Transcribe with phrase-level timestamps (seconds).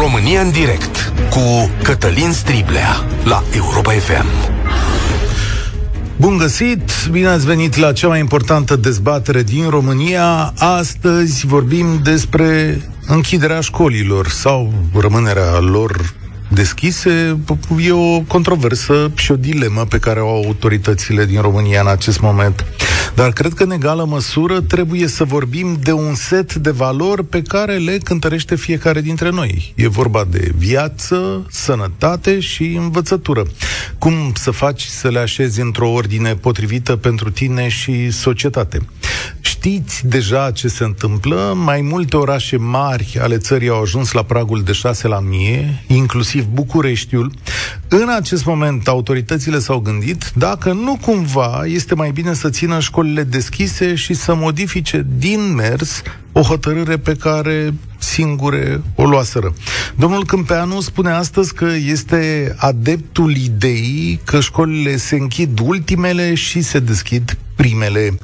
[0.00, 4.26] România în direct cu Cătălin Striblea la Europa FM.
[6.16, 6.90] Bun găsit!
[7.10, 10.52] Bine ați venit la cea mai importantă dezbatere din România.
[10.58, 16.14] Astăzi vorbim despre închiderea școlilor sau rămânerea lor
[16.48, 17.38] deschise.
[17.80, 22.20] E o controversă și o dilemă pe care o au autoritățile din România în acest
[22.20, 22.64] moment.
[23.14, 27.42] Dar cred că în egală măsură trebuie să vorbim de un set de valori pe
[27.42, 29.72] care le cântărește fiecare dintre noi.
[29.76, 33.42] E vorba de viață, sănătate și învățătură.
[33.98, 38.78] Cum să faci să le așezi într-o ordine potrivită pentru tine și societate.
[39.40, 41.52] Știți deja ce se întâmplă.
[41.64, 46.44] Mai multe orașe mari ale țării au ajuns la pragul de 6 la mie, inclusiv
[46.44, 47.32] Bucureștiul.
[47.88, 53.22] În acest moment, autoritățile s-au gândit dacă nu cumva este mai bine să țină școlile
[53.22, 59.54] deschise și să modifice din mers o hotărâre pe care singure o luaseră.
[59.96, 66.78] Domnul Câmpeanu spune astăzi că este adeptul ideii că școlile se închid ultimele și se
[66.78, 68.18] deschid primele.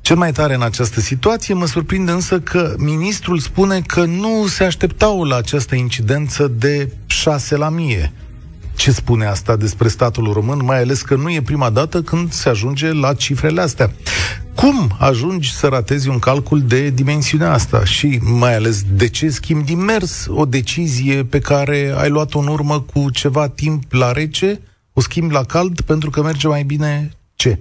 [0.00, 4.64] Cel mai tare în această situație mă surprinde însă că ministrul spune că nu se
[4.64, 8.12] așteptau la această incidență de 6 la mie.
[8.76, 12.48] Ce spune asta despre statul român, mai ales că nu e prima dată când se
[12.48, 13.92] ajunge la cifrele astea?
[14.54, 19.64] Cum ajungi să ratezi un calcul de dimensiunea asta și mai ales de ce schimbi
[19.64, 24.60] din mers o decizie pe care ai luat-o în urmă cu ceva timp la rece,
[24.92, 27.58] o schimbi la cald pentru că merge mai bine ce?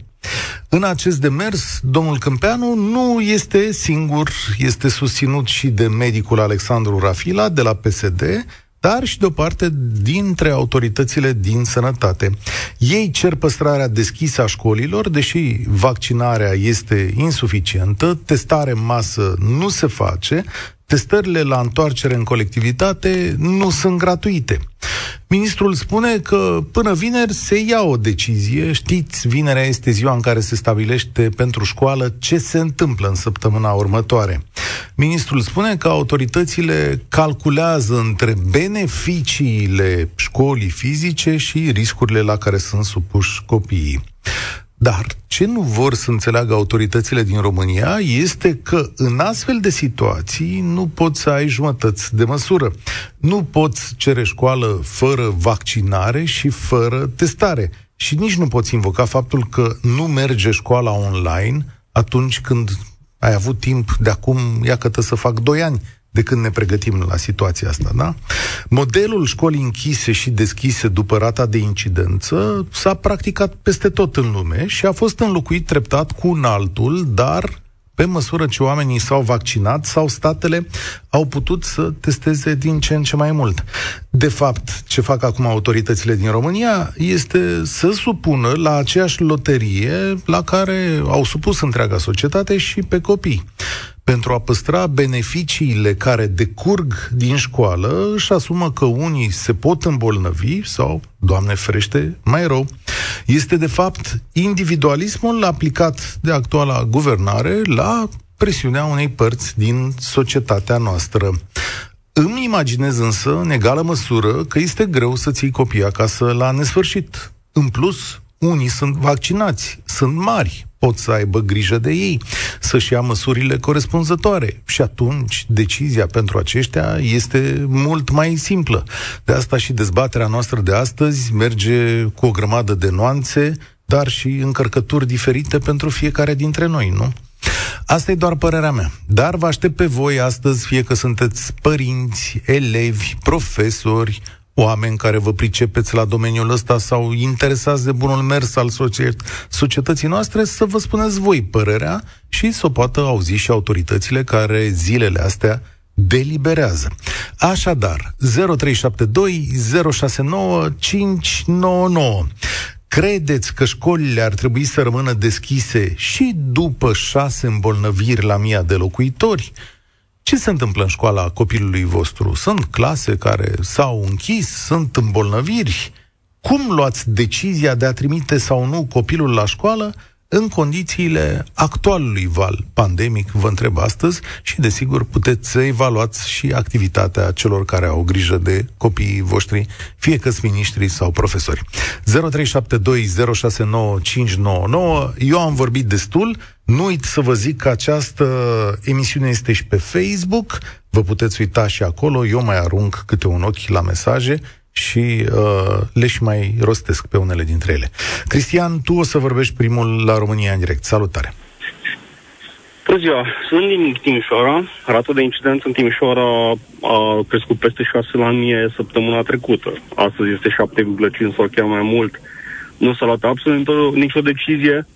[0.69, 7.49] În acest demers, domnul Câmpeanu nu este singur, este susținut și de medicul Alexandru Rafila
[7.49, 8.45] de la PSD,
[8.85, 9.69] dar și de o parte
[10.01, 12.29] dintre autoritățile din sănătate.
[12.77, 19.87] Ei cer păstrarea deschisă a școlilor, deși vaccinarea este insuficientă, testare în masă nu se
[19.87, 20.43] face,
[20.85, 24.59] testările la întoarcere în colectivitate nu sunt gratuite.
[25.27, 28.71] Ministrul spune că până vineri se ia o decizie.
[28.71, 33.71] Știți, vinerea este ziua în care se stabilește pentru școală ce se întâmplă în săptămâna
[33.71, 34.43] următoare.
[34.95, 43.41] Ministrul spune că autoritățile calculează între beneficiile școlii fizice și riscurile la care sunt supuși
[43.45, 44.03] copiii.
[44.85, 50.59] Dar ce nu vor să înțeleagă autoritățile din România este că în astfel de situații
[50.61, 52.71] nu poți să ai jumătăți de măsură.
[53.17, 57.71] Nu poți cere școală fără vaccinare și fără testare.
[57.95, 62.69] Și nici nu poți invoca faptul că nu merge școala online atunci când
[63.19, 65.81] ai avut timp de acum, ia că să fac doi ani
[66.15, 68.15] de când ne pregătim la situația asta, da?
[68.69, 74.65] Modelul școlii închise și deschise după rata de incidență s-a practicat peste tot în lume
[74.67, 77.61] și a fost înlocuit treptat cu un altul, dar
[77.95, 80.67] pe măsură ce oamenii s-au vaccinat sau statele
[81.09, 83.63] au putut să testeze din ce în ce mai mult.
[84.09, 90.43] De fapt, ce fac acum autoritățile din România este să supună la aceeași loterie la
[90.43, 93.43] care au supus întreaga societate și pe copii
[94.05, 100.67] pentru a păstra beneficiile care decurg din școală, își asumă că unii se pot îmbolnăvi
[100.67, 102.67] sau, Doamne ferește, mai rău.
[103.25, 111.31] Este, de fapt, individualismul aplicat de actuala guvernare la presiunea unei părți din societatea noastră.
[112.13, 117.31] Îmi imaginez însă, în egală măsură, că este greu să ții copii acasă la nesfârșit.
[117.51, 122.21] În plus, unii sunt vaccinați, sunt mari, pot să aibă grijă de ei,
[122.59, 124.61] să-și ia măsurile corespunzătoare.
[124.65, 128.83] Și atunci decizia pentru aceștia este mult mai simplă.
[129.23, 133.53] De asta și dezbaterea noastră de astăzi merge cu o grămadă de nuanțe,
[133.85, 137.13] dar și încărcături diferite pentru fiecare dintre noi, nu?
[137.85, 138.91] Asta e doar părerea mea.
[139.07, 144.21] Dar vă aștept pe voi astăzi, fie că sunteți părinți, elevi, profesori,
[144.57, 148.69] oameni care vă pricepeți la domeniul ăsta sau interesați de bunul mers al
[149.49, 154.69] societății noastre, să vă spuneți voi părerea și să o poată auzi și autoritățile care
[154.69, 155.61] zilele astea
[155.93, 156.91] deliberează.
[157.37, 159.49] Așadar, 0372
[159.91, 162.25] 069 599.
[162.87, 168.75] Credeți că școlile ar trebui să rămână deschise și după șase îmbolnăviri la mia de
[168.75, 169.51] locuitori?
[170.29, 172.33] Ce se întâmplă în școala copilului vostru?
[172.33, 175.93] Sunt clase care s-au închis, sunt îmbolnăviri?
[176.41, 179.93] Cum luați decizia de a trimite sau nu copilul la școală
[180.27, 187.31] în condițiile actualului val pandemic, vă întreb astăzi, și desigur puteți să evaluați și activitatea
[187.31, 191.61] celor care au grijă de copiii voștri, fie că sunt miniștri sau profesori.
[191.61, 191.65] 0372069599
[195.17, 198.25] Eu am vorbit destul, nu uit să vă zic că această
[198.83, 200.57] emisiune este și pe Facebook,
[200.89, 204.41] vă puteți uita și acolo, eu mai arunc câte un ochi la mesaje
[204.75, 207.89] și uh, le și mai rostesc pe unele dintre ele.
[208.27, 210.83] Cristian, tu o să vorbești primul la România în direct.
[210.83, 211.33] Salutare!
[212.85, 213.25] Bună ziua!
[213.47, 214.63] Sunt din Timișoara.
[214.85, 216.51] Rata de incidență în Timișoara
[216.81, 219.73] a crescut peste 6 la mie săptămâna trecută.
[219.95, 220.49] Astăzi este
[221.29, 222.21] 7,5 sau chiar mai mult.
[222.77, 224.87] Nu s-a luat absolut nicio decizie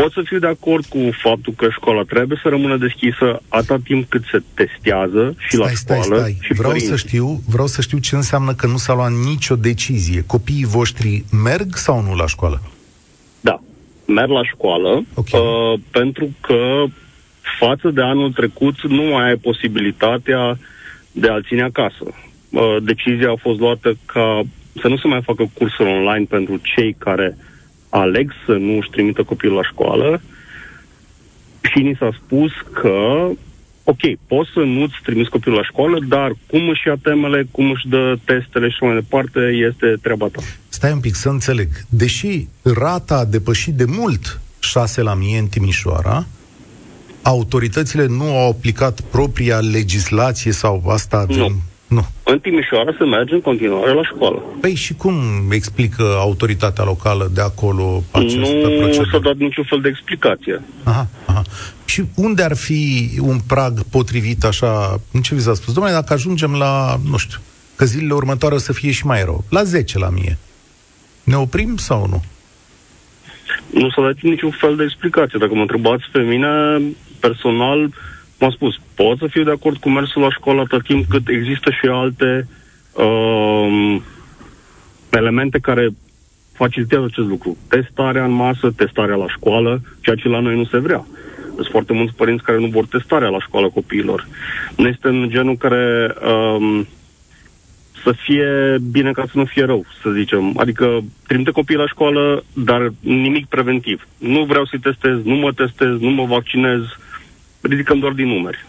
[0.00, 4.08] pot să fiu de acord cu faptul că școala trebuie să rămână deschisă atât timp
[4.08, 6.38] cât se testează și stai, la școală stai, stai.
[6.40, 10.24] și vreau să știu, vreau să știu ce înseamnă că nu s-a luat nicio decizie.
[10.26, 12.62] Copiii voștri merg sau nu la școală?
[13.40, 13.60] Da,
[14.06, 15.40] merg la școală okay.
[15.40, 16.84] uh, pentru că
[17.58, 20.58] față de anul trecut nu mai ai posibilitatea
[21.12, 22.04] de a-l ține acasă.
[22.50, 24.42] Uh, decizia a fost luată ca
[24.80, 27.36] să nu se mai facă cursuri online pentru cei care
[28.00, 30.20] aleg să nu își trimită copilul la școală
[31.60, 33.28] și ni s-a spus că
[33.84, 37.88] ok, poți să nu-ți trimiți copilul la școală, dar cum își ia temele, cum își
[37.88, 40.42] dă testele și mai departe, este treaba ta.
[40.68, 41.68] Stai un pic să înțeleg.
[41.88, 46.26] Deși rata a depășit de mult 6 la mie în Timișoara,
[47.22, 51.52] autoritățile nu au aplicat propria legislație sau asta nu.
[51.86, 52.06] Nu.
[52.22, 54.42] În Timișoara se merge în continuare la școală.
[54.60, 55.14] Păi și cum
[55.50, 58.46] explică autoritatea locală de acolo această nu
[58.78, 59.02] procedură?
[59.04, 60.62] Nu s-a dat niciun fel de explicație.
[60.82, 61.42] Aha, aha.
[61.84, 65.74] Și unde ar fi un prag potrivit așa, în ce vi s-a spus?
[65.74, 67.38] Domnule, dacă ajungem la, nu știu,
[67.76, 70.38] că zilele următoare o să fie și mai rău, la 10 la mie,
[71.24, 72.22] ne oprim sau nu?
[73.70, 75.38] Nu s-a dat niciun fel de explicație.
[75.38, 76.82] Dacă mă întrebați pe mine,
[77.20, 77.90] personal,
[78.38, 81.70] m-am spus, pot să fiu de acord cu mersul la școală atât timp cât există
[81.70, 82.48] și alte
[82.92, 84.02] um,
[85.10, 85.88] elemente care
[86.52, 87.56] facilitează acest lucru.
[87.68, 91.06] Testarea în masă, testarea la școală, ceea ce la noi nu se vrea.
[91.54, 94.26] Sunt foarte mulți părinți care nu vor testarea la școală copiilor.
[94.76, 96.86] Nu este în genul care um,
[98.02, 100.52] să fie bine ca să nu fie rău, să zicem.
[100.56, 104.08] Adică trimite copiii la școală, dar nimic preventiv.
[104.18, 107.05] Nu vreau să-i testez, nu mă testez, nu mă vaccinez, uh,
[107.66, 108.66] ridicăm doar din numeri.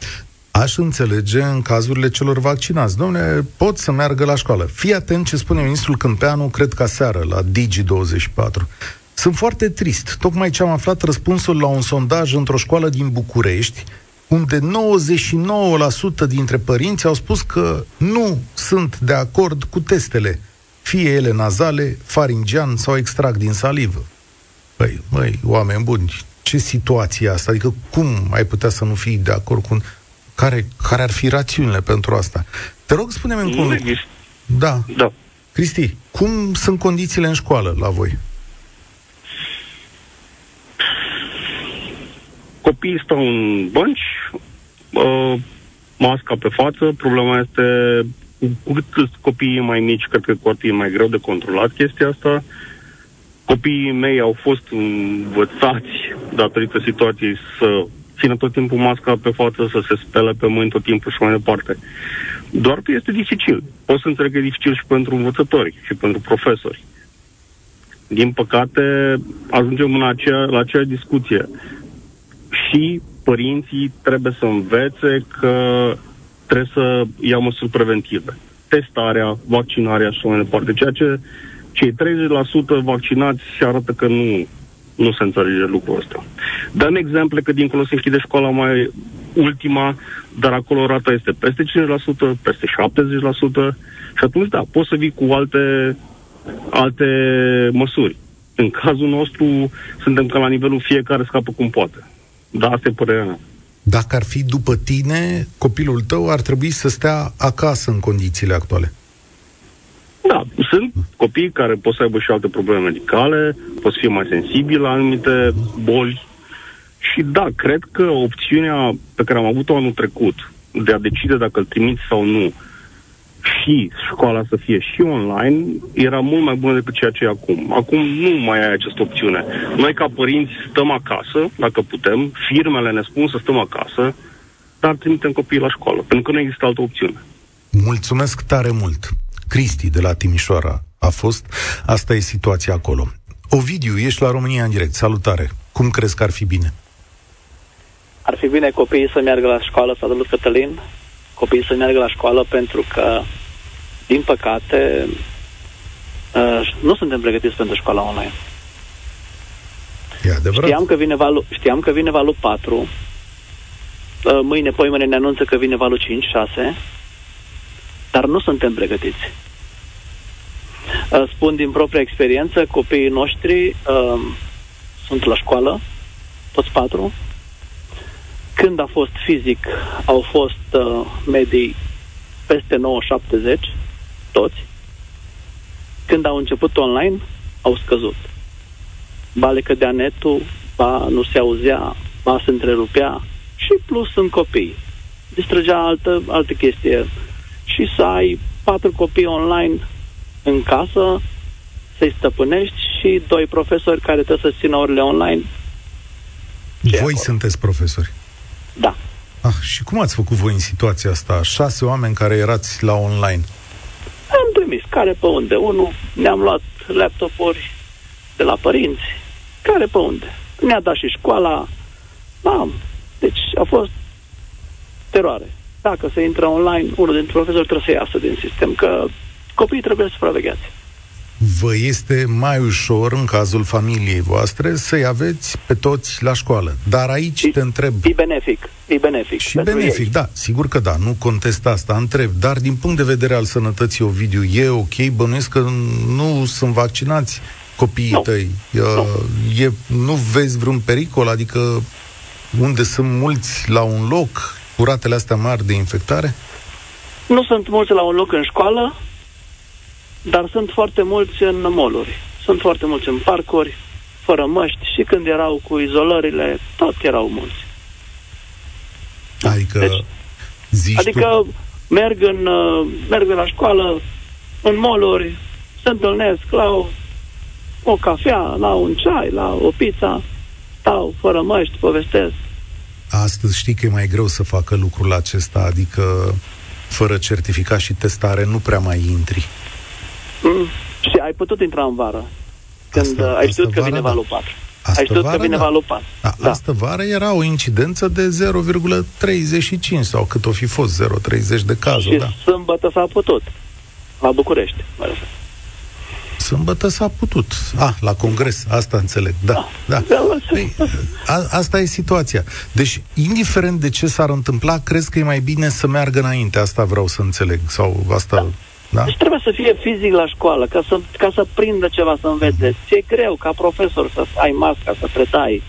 [0.52, 2.98] Aș înțelege în cazurile celor vaccinați.
[2.98, 4.70] Domne, pot să meargă la școală.
[4.74, 8.68] Fii atent ce spune ministrul Câmpeanu, cred că seară, la Digi24.
[9.14, 10.16] Sunt foarte trist.
[10.20, 13.84] Tocmai ce am aflat răspunsul la un sondaj într-o școală din București,
[14.28, 14.62] unde 99%
[16.28, 20.40] dintre părinți au spus că nu sunt de acord cu testele,
[20.82, 24.06] fie ele nazale, faringian sau extract din salivă.
[24.76, 26.14] Păi, măi, oameni buni,
[26.48, 27.52] ce situație asta?
[27.52, 29.78] Adică cum ai putea să nu fii de acord cu...
[30.36, 32.46] Care, care ar fi rațiunile pentru asta?
[32.86, 34.02] Te rog, spune-mi un lucru.
[34.46, 34.80] Da.
[34.98, 35.12] Da.
[35.52, 38.18] Cristi, cum sunt condițiile în școală la voi?
[42.62, 44.00] Copiii stau în bănci,
[44.94, 45.40] uh,
[45.98, 47.62] masca pe față, problema este
[48.64, 52.08] cu cât copiii mai mici, cred că cu atât e mai greu de controlat chestia
[52.08, 52.30] asta.
[52.30, 52.42] Uh,
[53.48, 55.96] Copiii mei au fost învățați,
[56.36, 57.86] datorită situației, să
[58.20, 61.32] țină tot timpul masca pe față, să se spele pe mâini tot timpul și mai
[61.32, 61.78] departe.
[62.52, 63.64] Doar că este dificil.
[63.86, 66.84] Pot să înțeleg că e dificil și pentru învățători și pentru profesori.
[68.08, 69.16] Din păcate,
[69.50, 71.50] ajungem în acea, la acea discuție.
[72.50, 75.54] Și părinții trebuie să învețe că
[76.46, 78.38] trebuie să ia măsuri preventive.
[78.68, 80.74] Testarea, vaccinarea și mai departe.
[80.74, 81.20] Ceea ce
[81.72, 81.96] cei 30%
[82.84, 84.48] vaccinați arată că nu,
[84.98, 86.24] nu se înțelege lucrul ăsta.
[86.72, 88.92] Dăm exemple că dincolo se închide școala mai
[89.34, 89.96] ultima,
[90.40, 91.66] dar acolo rata este peste 50%,
[92.42, 92.66] peste
[93.72, 93.76] 70%
[94.18, 95.98] și atunci, da, poți să vii cu alte,
[96.70, 97.06] alte
[97.74, 98.16] măsuri.
[98.56, 102.08] În cazul nostru, suntem ca la nivelul fiecare scapă cum poate.
[102.50, 103.40] Da, asta e părerea mea.
[103.84, 108.94] Dacă ar fi după tine, copilul tău ar trebui să stea acasă în condițiile actuale.
[110.28, 114.26] Da, sunt copii care pot să aibă și alte probleme medicale, pot să fie mai
[114.30, 115.54] sensibili la anumite
[115.84, 116.26] boli.
[117.00, 121.60] Și da, cred că opțiunea pe care am avut-o anul trecut, de a decide dacă
[121.60, 122.54] îl trimiți sau nu,
[123.42, 127.74] și școala să fie și online, era mult mai bună decât ceea ce e acum.
[127.74, 129.46] Acum nu mai ai această opțiune.
[129.78, 134.16] Noi ca părinți stăm acasă, dacă putem, firmele ne spun să stăm acasă,
[134.80, 137.22] dar trimitem copiii la școală, pentru că nu există altă opțiune.
[137.72, 139.10] Mulțumesc tare mult!
[139.48, 141.46] Cristi de la Timișoara a fost.
[141.86, 143.08] Asta e situația acolo.
[143.50, 144.94] Ovidiu, ești la România în direct.
[144.94, 145.50] Salutare!
[145.72, 146.74] Cum crezi că ar fi bine?
[148.22, 150.80] Ar fi bine copiii să meargă la școală, să adălut Cătălin,
[151.34, 153.22] copiii să meargă la școală pentru că,
[154.08, 155.08] din păcate,
[156.36, 158.32] uh, nu suntem pregătiți pentru școala online.
[160.24, 160.70] E adevărat.
[160.70, 162.88] Știam că vine valul, știam că vine valul 4, uh,
[164.42, 166.76] mâine, poimâine ne anunță că vine valul 5, 6,
[168.12, 169.32] dar nu suntem pregătiți.
[171.12, 174.20] Uh, spun din propria experiență, copiii noștri uh,
[175.08, 175.80] sunt la școală,
[176.52, 177.14] toți patru.
[178.54, 179.68] Când a fost fizic,
[180.06, 181.76] au fost uh, medii
[182.48, 183.60] peste 9-70,
[184.32, 184.66] toți.
[186.06, 187.20] Când au început online,
[187.62, 188.16] au scăzut.
[189.34, 190.42] Ba le cădea netul,
[190.76, 193.22] ba nu se auzea, ba se întrerupea
[193.56, 194.76] și plus sunt copii.
[195.34, 197.06] Distrăgea altă, altă chestie.
[197.68, 199.88] Și să ai patru copii online
[200.44, 201.22] în casă,
[201.98, 205.42] să-i stăpânești și doi profesori care trebuie să țină orele online.
[206.82, 207.16] Voi acolo?
[207.16, 208.12] sunteți profesori?
[208.74, 208.96] Da.
[209.42, 211.44] Ah, și cum ați făcut voi în situația asta?
[211.44, 213.44] Șase oameni care erați la online.
[214.32, 215.56] Am trimis care pe unde.
[215.56, 217.72] Unul ne-am luat laptopuri
[218.38, 219.02] de la părinți.
[219.62, 220.26] Care pe unde.
[220.62, 221.68] Ne-a dat și școala.
[222.44, 222.72] Am.
[223.20, 223.92] Deci a fost
[225.10, 225.52] teroare.
[225.82, 229.06] Dacă se intră online, unul dintre profesori trebuie să iasă din sistem, că
[229.54, 230.72] copiii trebuie supravegheați.
[231.60, 236.76] Vă este mai ușor, în cazul familiei voastre, să-i aveți pe toți la școală.
[236.90, 237.94] Dar aici e, te întreb...
[238.04, 238.70] E benefic.
[238.88, 239.40] E benefic.
[239.40, 240.12] Și benefic, ei.
[240.12, 242.32] da, sigur că da, nu contest asta, întreb.
[242.40, 245.08] Dar din punct de vedere al sănătății, Ovidiu, e ok?
[245.16, 245.66] Bănuiesc că
[246.16, 247.42] nu sunt vaccinați
[247.76, 248.20] copiii nu.
[248.20, 248.50] tăi.
[248.70, 249.08] Nu.
[249.60, 251.28] E, nu vezi vreun pericol?
[251.28, 251.82] Adică
[252.60, 256.36] unde sunt mulți la un loc, cu ratele astea mari de infectare?
[257.28, 258.96] Nu sunt mulți la un loc în școală,
[260.22, 262.10] dar sunt foarte mulți în moluri.
[262.44, 263.78] Sunt foarte mulți în parcuri,
[264.22, 267.66] fără măști și când erau cu izolările, tot erau mulți.
[269.42, 270.04] Adică, deci,
[270.72, 271.54] zici adică tu...
[271.90, 274.02] merg, în, uh, merg la școală,
[274.62, 275.36] în moluri,
[275.84, 276.86] se întâlnesc la o,
[277.84, 280.22] o cafea, la un ceai, la o pizza,
[280.80, 282.34] stau fără măști, povestesc.
[283.24, 286.36] Astăzi știi că e mai greu să facă lucrul acesta, adică
[286.88, 289.48] fără certificat și testare nu prea mai intri.
[290.44, 290.66] Mm.
[291.02, 292.26] Și ai putut intra în vară.
[292.90, 294.02] Când asta, ai știut că vine da.
[294.02, 294.46] valul 4.
[294.82, 295.64] Astă ai știut vară, că vine da.
[295.64, 296.06] valul 4.
[296.22, 296.50] A, da.
[296.50, 298.38] Astă vară era o incidență de
[300.00, 302.14] 0,35 sau cât o fi fost, 0,30 de cazuri.
[302.14, 302.30] Și da.
[302.44, 303.42] sâmbătă s-a putut.
[304.22, 305.06] La București, mă
[306.48, 307.52] Sâmbătă s-a putut.
[307.78, 309.34] Ah, la congres, asta înțeleg.
[309.46, 310.04] Da, da.
[310.08, 310.26] da.
[310.50, 310.76] Păi,
[311.26, 312.44] a, asta e situația.
[312.72, 316.60] Deci, indiferent de ce s-ar întâmpla, crezi că e mai bine să meargă înainte.
[316.60, 317.60] Asta vreau să înțeleg.
[317.68, 318.36] Sau asta...
[318.36, 318.46] Da.
[318.90, 319.04] Da?
[319.04, 322.76] Deci trebuie să fie fizic la școală, ca să, ca să prindă ceva, să învețe.
[322.86, 325.64] Ți-e greu ca profesor să ai masca, să predai.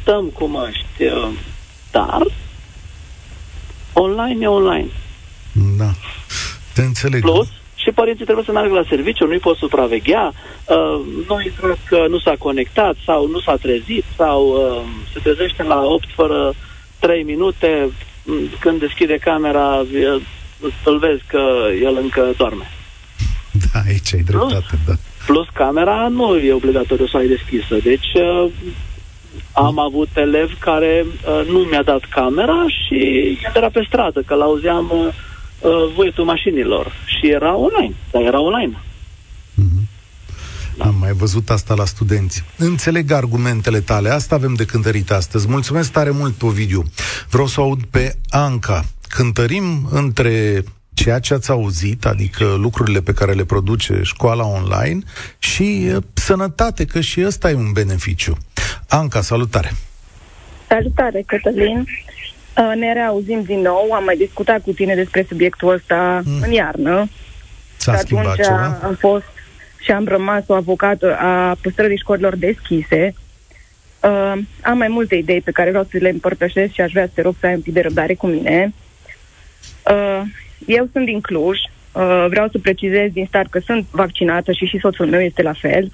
[0.00, 1.04] Stăm cu măști.
[1.04, 1.28] Uh,
[1.90, 2.22] dar
[3.92, 4.90] online e online.
[5.76, 5.90] Da.
[6.74, 7.20] Te înțeleg.
[7.20, 7.48] Plus,
[7.82, 12.18] și părinții trebuie să meargă la serviciu, nu-i pot supraveghea, uh, nu intră că nu
[12.18, 14.82] s-a conectat sau nu s-a trezit sau uh,
[15.12, 16.54] se trezește la 8 fără
[16.98, 17.90] 3 minute,
[18.60, 19.84] când deschide camera,
[20.84, 21.42] îl vezi că
[21.82, 22.70] el încă doarme.
[23.52, 24.92] Da, aici ai dreptate, plus, da.
[25.26, 27.76] Plus camera nu e obligatoriu să ai deschisă.
[27.82, 28.50] Deci uh,
[29.52, 34.90] am avut elev care uh, nu mi-a dat camera și era pe stradă, că l-auzeam
[34.94, 35.14] uh,
[35.60, 36.92] uh, voietul mașinilor.
[37.06, 38.72] Și era online, dar era online.
[39.54, 39.98] Mm-hmm.
[40.76, 40.84] Da.
[40.84, 42.44] Am mai văzut asta la studenți.
[42.56, 45.48] Înțeleg argumentele tale, asta avem de cântărit astăzi.
[45.48, 46.84] Mulțumesc tare mult, Ovidiu.
[47.30, 50.64] Vreau să aud pe Anca cântărim între
[50.94, 55.00] ceea ce ați auzit, adică lucrurile pe care le produce școala online
[55.38, 58.36] și sănătate, că și ăsta e un beneficiu.
[58.88, 59.72] Anca, salutare!
[60.68, 61.86] Salutare, Cătălin!
[62.74, 66.40] Ne reauzim din nou, am mai discutat cu tine despre subiectul ăsta mm.
[66.42, 67.08] în iarnă.
[67.76, 68.78] S-a schimbat ceva?
[68.82, 69.24] am fost
[69.80, 73.14] și am rămas o avocată a păstrării școlilor deschise.
[74.02, 77.12] Uh, am mai multe idei pe care vreau să le împărtășesc și aș vrea să
[77.14, 78.72] te rog să ai un pic de răbdare cu mine.
[79.90, 80.22] Uh,
[80.66, 81.58] eu sunt din Cluj,
[81.92, 85.52] uh, vreau să precizez din start că sunt vaccinată și și soțul meu este la
[85.52, 85.90] fel.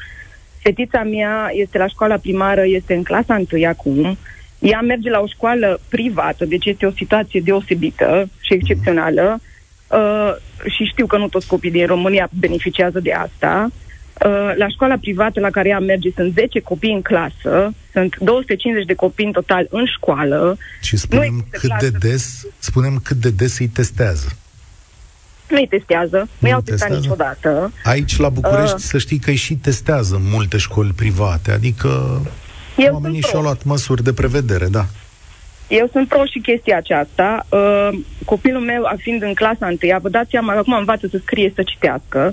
[0.62, 4.18] Fetița mea este la școala primară, este în clasa 1 acum.
[4.58, 9.40] Ea merge la o școală privată, deci este o situație deosebită și excepțională.
[9.90, 10.34] Uh,
[10.76, 13.70] și știu că nu toți copiii din România beneficiază de asta.
[14.24, 18.86] Uh, la școala privată la care ea merge sunt 10 copii în clasă, sunt 250
[18.86, 20.56] de copii în total în școală.
[20.80, 21.90] Și spunem cât clasă.
[21.90, 24.28] de des, spunem cât de des îi testează.
[25.48, 27.72] Nu îi testează, nu i-au testat niciodată.
[27.84, 32.20] Aici, la București, uh, să știi că îi și testează multe școli private, adică...
[32.76, 34.84] Eu Oamenii și-au luat măsuri de prevedere, da.
[35.68, 37.46] Eu sunt pro și chestia aceasta.
[37.48, 37.88] Uh,
[38.24, 41.62] copilul meu, fiind în clasa întâia, vă dați seama că acum învață să scrie, să
[41.62, 42.32] citească.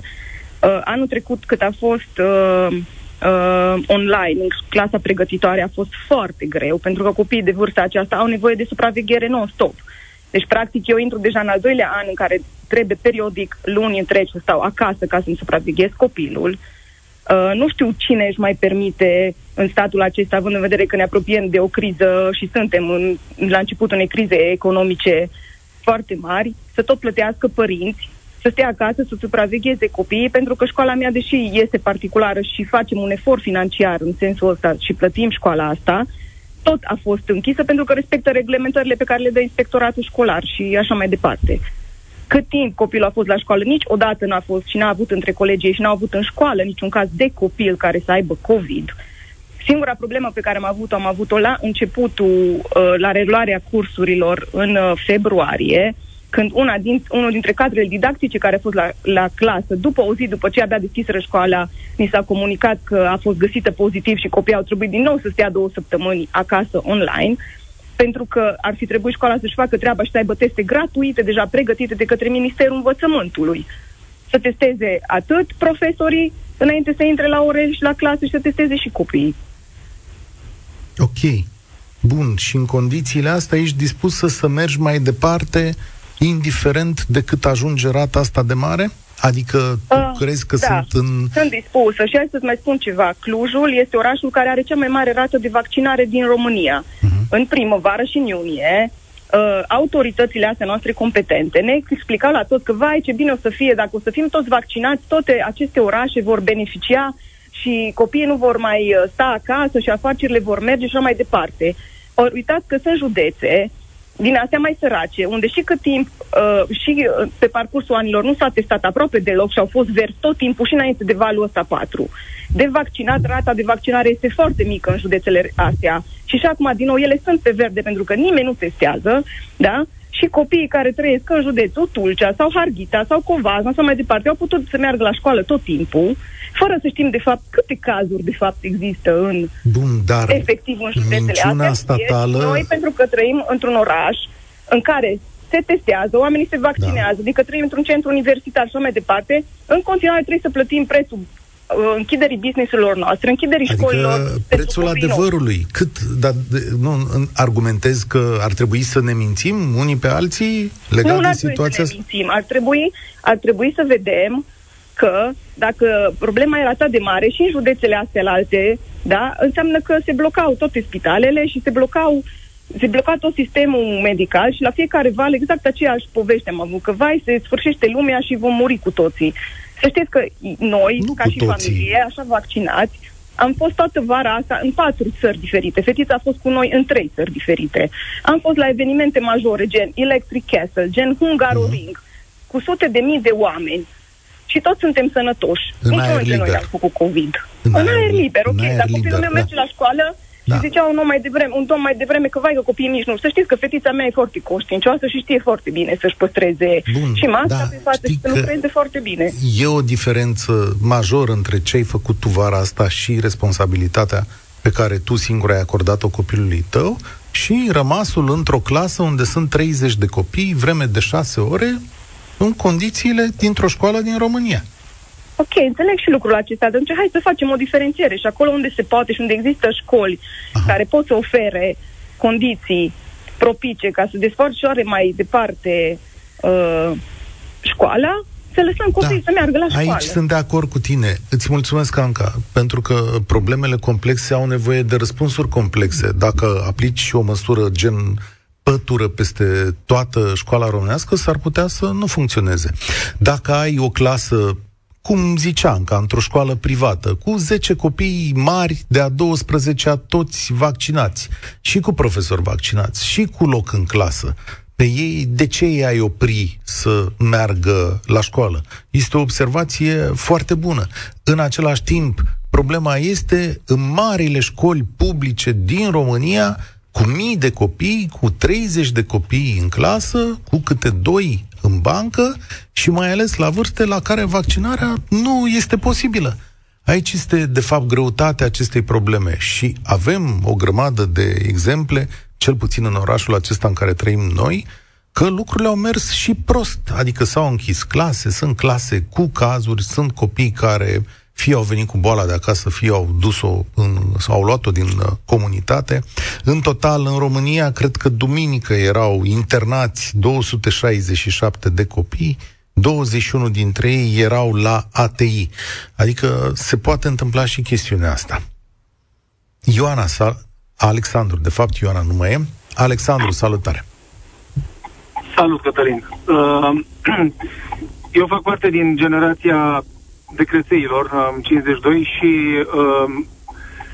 [0.62, 6.46] Uh, anul trecut, cât a fost uh, uh, online, în clasa pregătitoare, a fost foarte
[6.46, 9.74] greu, pentru că copiii de vârsta aceasta au nevoie de supraveghere non-stop.
[10.30, 14.32] Deci, practic, eu intru deja în al doilea an în care trebuie periodic, luni întregi,
[14.32, 16.50] să stau acasă ca să-mi supraveghez copilul.
[16.50, 16.58] Uh,
[17.30, 21.02] Uh, nu știu cine își mai permite în statul acesta, având în vedere că ne
[21.02, 23.16] apropiem de o criză și suntem în,
[23.48, 25.28] la începutul unei crize economice
[25.80, 28.08] foarte mari, să tot plătească părinți,
[28.42, 32.98] să stea acasă, să supravegheze copiii, pentru că școala mea, deși este particulară și facem
[32.98, 36.04] un efort financiar în sensul ăsta și plătim școala asta,
[36.62, 40.76] tot a fost închisă pentru că respectă reglementările pe care le dă inspectoratul școlar și
[40.80, 41.60] așa mai departe
[42.26, 45.72] cât timp copilul a fost la școală, niciodată n-a fost și n-a avut între colegii
[45.72, 48.94] și n-a avut în școală niciun caz de copil care să aibă COVID.
[49.64, 54.76] Singura problemă pe care am avut-o, am avut-o la începutul, uh, la reluarea cursurilor în
[54.76, 55.94] uh, februarie,
[56.30, 60.14] când una din, unul dintre cadrele didactice care a fost la, la clasă, după o
[60.14, 64.28] zi după ce abia deschiseră școala, ni s-a comunicat că a fost găsită pozitiv și
[64.28, 67.34] copiii au trebuit din nou să stea două săptămâni acasă online
[67.96, 71.46] pentru că ar fi trebuit școala să-și facă treaba și să aibă teste gratuite, deja
[71.50, 73.66] pregătite de către Ministerul Învățământului.
[74.30, 78.76] Să testeze atât profesorii înainte să intre la ore și la clasă și să testeze
[78.76, 79.34] și copiii.
[80.98, 81.44] Ok.
[82.00, 85.74] Bun, și în condițiile astea ești dispus să, să mergi mai departe,
[86.18, 88.90] indiferent de cât ajunge rata asta de mare?
[89.20, 91.26] Adică tu uh, crezi că da, sunt în...
[91.32, 93.12] sunt dispusă și hai să-ți mai spun ceva.
[93.20, 96.84] Clujul este orașul care are cea mai mare rată de vaccinare din România.
[96.84, 97.28] Uh-huh.
[97.30, 102.72] În primăvară și în iunie, uh, autoritățile astea noastre competente ne explicau la tot că,
[102.72, 106.20] vai, ce bine o să fie, dacă o să fim toți vaccinați, toate aceste orașe
[106.22, 107.14] vor beneficia
[107.64, 111.14] și copiii nu vor mai uh, sta acasă și afacerile vor merge și așa mai
[111.14, 111.74] departe.
[112.14, 113.70] Ori uitați că sunt județe
[114.16, 118.34] din astea mai sărace, unde și cât timp uh, și uh, pe parcursul anilor nu
[118.34, 121.64] s-a testat aproape deloc și au fost verzi tot timpul și înainte de valul ăsta
[121.68, 122.08] 4.
[122.48, 126.04] De vaccinat, rata de vaccinare este foarte mică în județele astea.
[126.24, 129.22] Și și acum, din nou, ele sunt pe verde pentru că nimeni nu testează,
[129.56, 129.82] da?
[130.18, 134.34] Și copiii care trăiesc în județul Tulcea sau Harghita sau Covazna sau mai departe au
[134.34, 136.16] putut să meargă la școală tot timpul
[136.52, 140.92] fără să știm de fapt câte cazuri de fapt există în Bun, dar efectiv în
[140.92, 141.72] județele astea.
[141.72, 142.38] statală...
[142.38, 144.16] Noi pentru că trăim într-un oraș
[144.68, 145.18] în care
[145.50, 147.20] se testează, oamenii se vaccinează, da.
[147.20, 151.43] adică trăim într-un centru universitar și mai departe, în continuare trebuie să plătim prețul uh,
[151.96, 154.40] închiderii businessurilor noastre, închiderii adică școlilor.
[154.48, 155.66] prețul adevărului.
[155.72, 156.32] Cât, dar
[156.80, 156.96] nu,
[157.34, 161.92] argumentez că ar trebui să ne mințim unii pe alții legat nu, de situația să
[161.92, 162.30] ne mințim.
[162.30, 164.44] Ar trebui, ar trebui să vedem
[164.94, 169.80] că dacă problema era atât de mare și în județele astea la alte, da, înseamnă
[169.80, 172.22] că se blocau toate spitalele și se blocau
[172.78, 176.92] se bloca tot sistemul medical și la fiecare val exact aceeași poveste am avut, că
[176.92, 179.34] vai, se sfârșește lumea și vom muri cu toții.
[179.80, 180.24] Să știți că
[180.58, 181.70] noi, nu ca și toții.
[181.70, 182.98] familie, așa vaccinați,
[183.34, 185.80] am fost toată vara asta în patru țări diferite.
[185.80, 187.90] Fetița a fost cu noi în trei țări diferite.
[188.22, 192.46] Am fost la evenimente majore, gen Electric Castle, gen Hungaroring, uh-huh.
[192.46, 193.86] cu sute de mii de oameni
[194.46, 195.74] și toți suntem sănătoși.
[195.82, 196.38] În Nici aer liber.
[196.38, 197.48] noi am făcut COVID.
[197.62, 198.56] În, în aer, aer liber, ok.
[198.76, 199.38] Dar copilul meu da.
[199.38, 200.54] merge la școală da.
[200.54, 203.06] Și zicea un om mai devreme, un domn mai devreme că vai că copiii nici
[203.06, 203.16] nu.
[203.16, 207.14] Să știți că fetița mea e foarte conștiincioasă și știe foarte bine să-și păstreze Bun,
[207.14, 209.32] și masca da, pe față și să lucreze foarte bine.
[209.58, 214.26] E o diferență majoră între ce ai făcut tu vara asta și responsabilitatea
[214.60, 216.98] pe care tu singur ai acordat-o copilului tău
[217.30, 221.80] și rămasul într-o clasă unde sunt 30 de copii, vreme de 6 ore,
[222.36, 224.64] în condițiile dintr-o școală din România.
[225.36, 228.82] Ok, înțeleg și lucrul acesta, atunci hai să facem o diferențiere și acolo unde se
[228.82, 230.20] poate și unde există școli
[230.52, 230.64] Aha.
[230.66, 231.76] care pot să ofere
[232.16, 232.92] condiții
[233.38, 235.98] propice ca să desfășoare mai departe
[236.40, 236.92] uh,
[237.60, 239.30] școala, să lăsăm copiii da.
[239.30, 239.92] să meargă la școală.
[239.92, 241.16] Aici sunt de acord cu tine.
[241.30, 242.94] Îți mulțumesc, Anca, pentru că
[243.26, 246.12] problemele complexe au nevoie de răspunsuri complexe.
[246.18, 248.18] Dacă aplici o măsură gen
[248.62, 252.70] pătură peste toată școala românească, s-ar putea să nu funcționeze.
[253.18, 254.56] Dacă ai o clasă
[255.08, 261.28] cum ziceam, ca într-o școală privată, cu 10 copii mari de a 12-a toți vaccinați,
[261.60, 264.34] și cu profesori vaccinați, și cu loc în clasă.
[264.76, 268.64] Pe ei, de ce ei ai opri să meargă la școală?
[268.90, 270.86] Este o observație foarte bună.
[271.22, 276.58] În același timp, problema este în marile școli publice din România,
[276.90, 282.36] cu mii de copii, cu 30 de copii în clasă, cu câte doi în bancă
[282.72, 286.36] și mai ales la vârste la care vaccinarea nu este posibilă.
[286.84, 292.84] Aici este, de fapt, greutatea acestei probleme și avem o grămadă de exemple, cel puțin
[292.84, 294.66] în orașul acesta în care trăim noi,
[295.12, 300.12] că lucrurile au mers și prost, adică s-au închis clase, sunt clase cu cazuri, sunt
[300.12, 304.42] copii care fie au venit cu boala de acasă, fie au dus-o în, sau au
[304.42, 306.02] luat-o din uh, comunitate.
[306.44, 312.38] În total, în România, cred că duminică erau internați 267 de copii,
[312.72, 315.48] 21 dintre ei erau la ATI.
[315.96, 318.42] Adică se poate întâmpla și chestiunea asta.
[319.64, 320.44] Ioana, sal-
[320.76, 322.46] Alexandru, de fapt Ioana nu mai e.
[322.74, 323.84] Alexandru, salutare!
[325.36, 326.04] Salut, Cătălin!
[326.28, 326.84] Uh,
[328.20, 329.84] eu fac parte din generația
[330.36, 333.24] de crețeilor, am 52 și uh,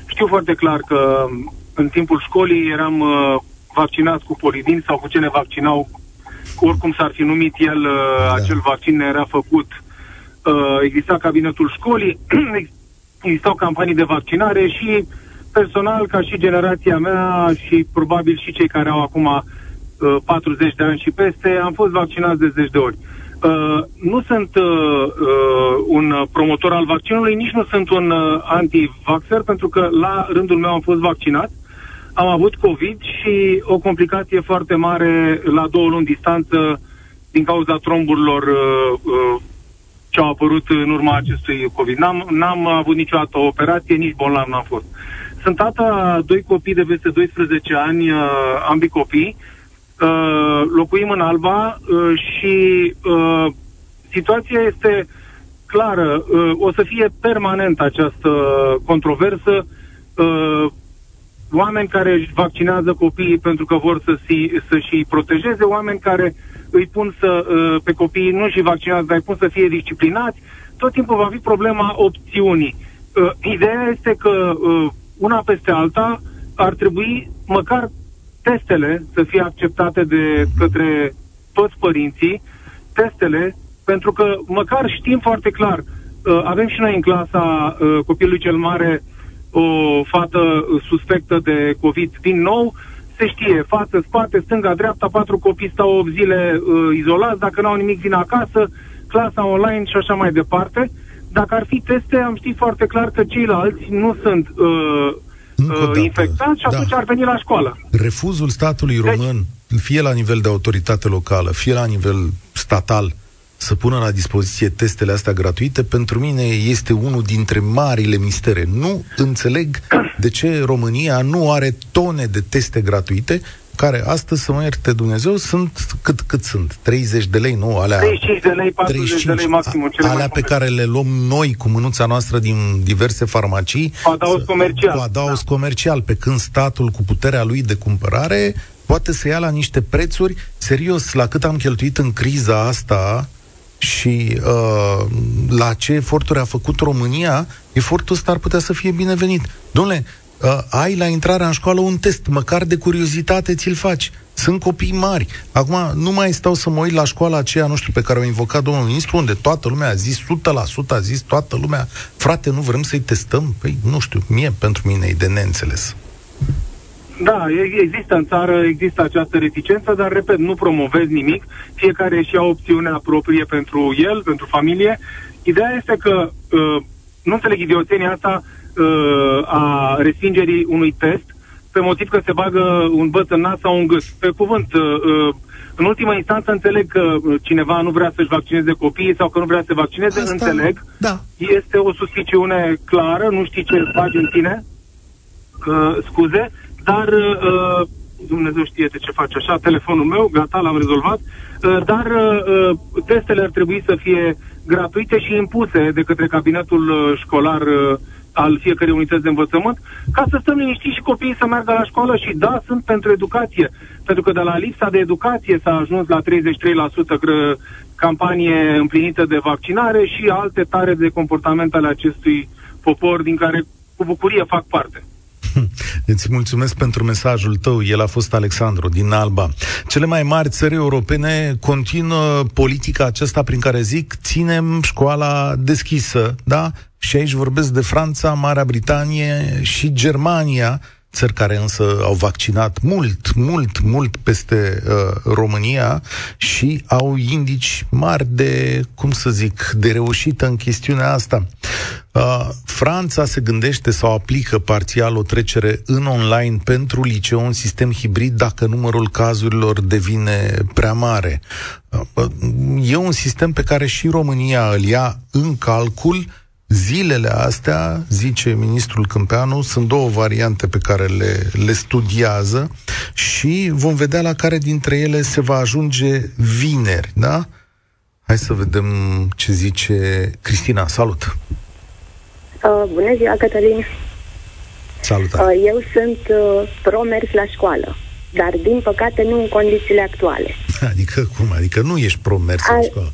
[0.05, 1.27] știu foarte clar că
[1.73, 3.35] în timpul școlii eram uh,
[3.75, 5.89] vaccinați cu polidin sau cu ce ne vaccinau,
[6.59, 8.33] oricum s-ar fi numit el, uh, da.
[8.33, 9.67] acel vaccin ne era făcut.
[10.45, 12.19] Uh, exista cabinetul școlii,
[13.21, 15.05] existau campanii de vaccinare și
[15.53, 20.83] personal, ca și generația mea și probabil și cei care au acum uh, 40 de
[20.83, 22.97] ani și peste, am fost vaccinați de zeci de ori.
[22.99, 28.41] Uh, Uh, nu sunt uh, uh, un promotor al vaccinului, nici nu sunt un uh,
[28.43, 31.49] anti-vaxxer, pentru că la rândul meu am fost vaccinat,
[32.13, 36.81] am avut COVID și o complicație foarte mare la două luni distanță
[37.31, 39.41] din cauza tromburilor uh, uh,
[40.09, 41.97] ce au apărut în urma acestui COVID.
[41.97, 44.85] N-am, n-am avut niciodată o operație, nici bolnav n-am fost.
[45.43, 48.19] Sunt tata doi copii de peste 12 ani, uh,
[48.69, 49.60] ambii copii, uh,
[50.01, 52.55] Uh, locuim în Alba uh, și
[53.03, 53.45] uh,
[54.11, 55.07] situația este
[55.65, 56.23] clară.
[56.29, 58.29] Uh, o să fie permanent această
[58.85, 59.65] controversă.
[60.17, 60.65] Uh,
[61.51, 66.35] oameni care își vaccinează copiii pentru că vor să și, să-și protejeze, oameni care
[66.71, 70.41] îi pun să, uh, pe copiii nu și vaccinează, dar îi pun să fie disciplinați.
[70.77, 72.75] Tot timpul va fi problema opțiunii.
[73.15, 74.87] Uh, ideea este că uh,
[75.17, 76.21] una peste alta
[76.55, 77.89] ar trebui măcar
[78.43, 81.13] testele să fie acceptate de către
[81.53, 82.41] toți părinții,
[82.93, 88.39] testele, pentru că măcar știm foarte clar, uh, avem și noi în clasa uh, copilului
[88.39, 89.03] cel mare
[89.51, 89.63] o
[90.03, 92.73] fată suspectă de COVID din nou,
[93.17, 97.75] se știe, față, spate, stânga, dreapta, patru copii stau 8 zile uh, izolați, dacă n-au
[97.75, 98.69] nimic vin acasă,
[99.07, 100.91] clasa online și așa mai departe.
[101.31, 105.15] Dacă ar fi teste, am ști foarte clar că ceilalți nu sunt uh,
[105.69, 106.97] uh, infectați și atunci da.
[106.97, 107.77] ar veni la școală.
[107.91, 109.45] Refuzul statului deci, român,
[109.77, 113.13] fie la nivel de autoritate locală, fie la nivel statal,
[113.57, 118.67] să pună la dispoziție testele astea gratuite, pentru mine este unul dintre marile mistere.
[118.73, 119.79] Nu înțeleg
[120.17, 123.41] de ce România nu are tone de teste gratuite
[123.81, 126.77] care astăzi, să mă ierte Dumnezeu, sunt cât, cât sunt?
[126.81, 127.77] 30 de lei, nu?
[127.77, 129.89] Alea, 35 de lei, 40 35, de lei maximum.
[129.89, 133.93] Cele alea pe care le luăm noi cu mânuța noastră din diverse farmacii.
[134.03, 134.95] Cu adaos comercial.
[134.95, 135.51] Cu adaos da.
[135.53, 140.35] comercial, pe când statul cu puterea lui de cumpărare poate să ia la niște prețuri,
[140.57, 143.29] serios, la cât am cheltuit în criza asta,
[143.81, 145.05] și uh,
[145.49, 149.41] la ce eforturi a făcut România, efortul ăsta ar putea să fie binevenit.
[149.71, 150.05] Domnule,
[150.43, 154.11] uh, ai la intrarea în școală un test, măcar de curiozitate ți-l faci.
[154.33, 155.27] Sunt copii mari.
[155.51, 158.23] Acum nu mai stau să mă uit la școala aceea, nu știu, pe care o
[158.23, 160.23] invocat domnul ministru, unde toată lumea a zis, 100%
[160.87, 163.55] a zis toată lumea, frate, nu vrem să-i testăm?
[163.61, 165.95] Păi, nu știu, mie, pentru mine e de neînțeles.
[167.23, 167.45] Da,
[167.81, 171.43] există în țară, există această reticență, dar, repet, nu promovez nimic.
[171.73, 174.99] Fiecare își ia opțiunea proprie pentru el, pentru familie.
[175.43, 176.83] Ideea este că uh,
[177.23, 178.60] nu înțeleg idioțenia asta uh,
[179.45, 181.23] a respingerii unui test
[181.71, 184.03] pe motiv că se bagă un băț în nas sau un gât.
[184.03, 185.33] Pe cuvânt, uh, uh,
[185.75, 189.45] în ultima instanță înțeleg că uh, cineva nu vrea să-și vaccineze copiii sau că nu
[189.45, 190.83] vrea să se vaccineze, Asta, înțeleg.
[190.97, 191.19] Da.
[191.37, 194.63] Este o suspiciune clară, nu știi ce faci în tine,
[195.67, 196.51] uh, scuze,
[196.83, 197.87] dar uh,
[198.27, 203.41] Dumnezeu știe de ce face așa, telefonul meu, gata, l-am rezolvat, uh, dar uh, testele
[203.41, 207.97] ar trebui să fie gratuite și impuse de către cabinetul uh, școlar uh,
[208.33, 209.77] al fiecărei unități de învățământ,
[210.13, 213.69] ca să stăm liniștiți și copiii să meargă la școală și da, sunt pentru educație.
[214.05, 216.23] Pentru că de la lipsa de educație s-a ajuns la 33%
[217.95, 222.49] campanie împlinită de vaccinare și alte tare de comportament ale acestui
[222.81, 223.63] popor din care
[223.95, 225.03] cu bucurie fac parte.
[226.05, 227.83] Îți mulțumesc pentru mesajul tău.
[227.83, 229.49] El a fost Alexandru din Alba.
[229.87, 236.71] Cele mai mari țări europene continuă politica aceasta prin care zic ținem școala deschisă, da?
[236.97, 240.81] Și aici vorbesc de Franța, Marea Britanie și Germania,
[241.11, 244.93] țări care însă au vaccinat mult, mult, mult peste uh,
[245.23, 246.01] România
[246.37, 251.45] și au indici mari de, cum să zic, de reușită în chestiunea asta.
[252.11, 257.91] Uh, Franța se gândește sau aplică parțial o trecere în online pentru liceu, un sistem
[257.91, 261.41] hibrid, dacă numărul cazurilor devine prea mare.
[262.13, 262.25] Uh,
[262.83, 266.25] e un sistem pe care și România îl ia în calcul,
[266.73, 272.71] Zilele astea, zice ministrul Câmpeanu, sunt două variante pe care le, le studiază
[273.13, 277.47] și vom vedea la care dintre ele se va ajunge vineri, da?
[278.21, 278.85] Hai să vedem
[279.35, 280.87] ce zice Cristina.
[280.87, 281.37] Salut!
[282.63, 283.85] Uh, bună ziua, Cătălin!
[285.01, 285.33] Salut!
[285.33, 287.95] Uh, eu sunt uh, pro-mers la școală,
[288.33, 290.55] dar din păcate nu în condițiile actuale.
[290.91, 291.51] Adică cum?
[291.55, 293.11] Adică nu ești pro-mers la școală?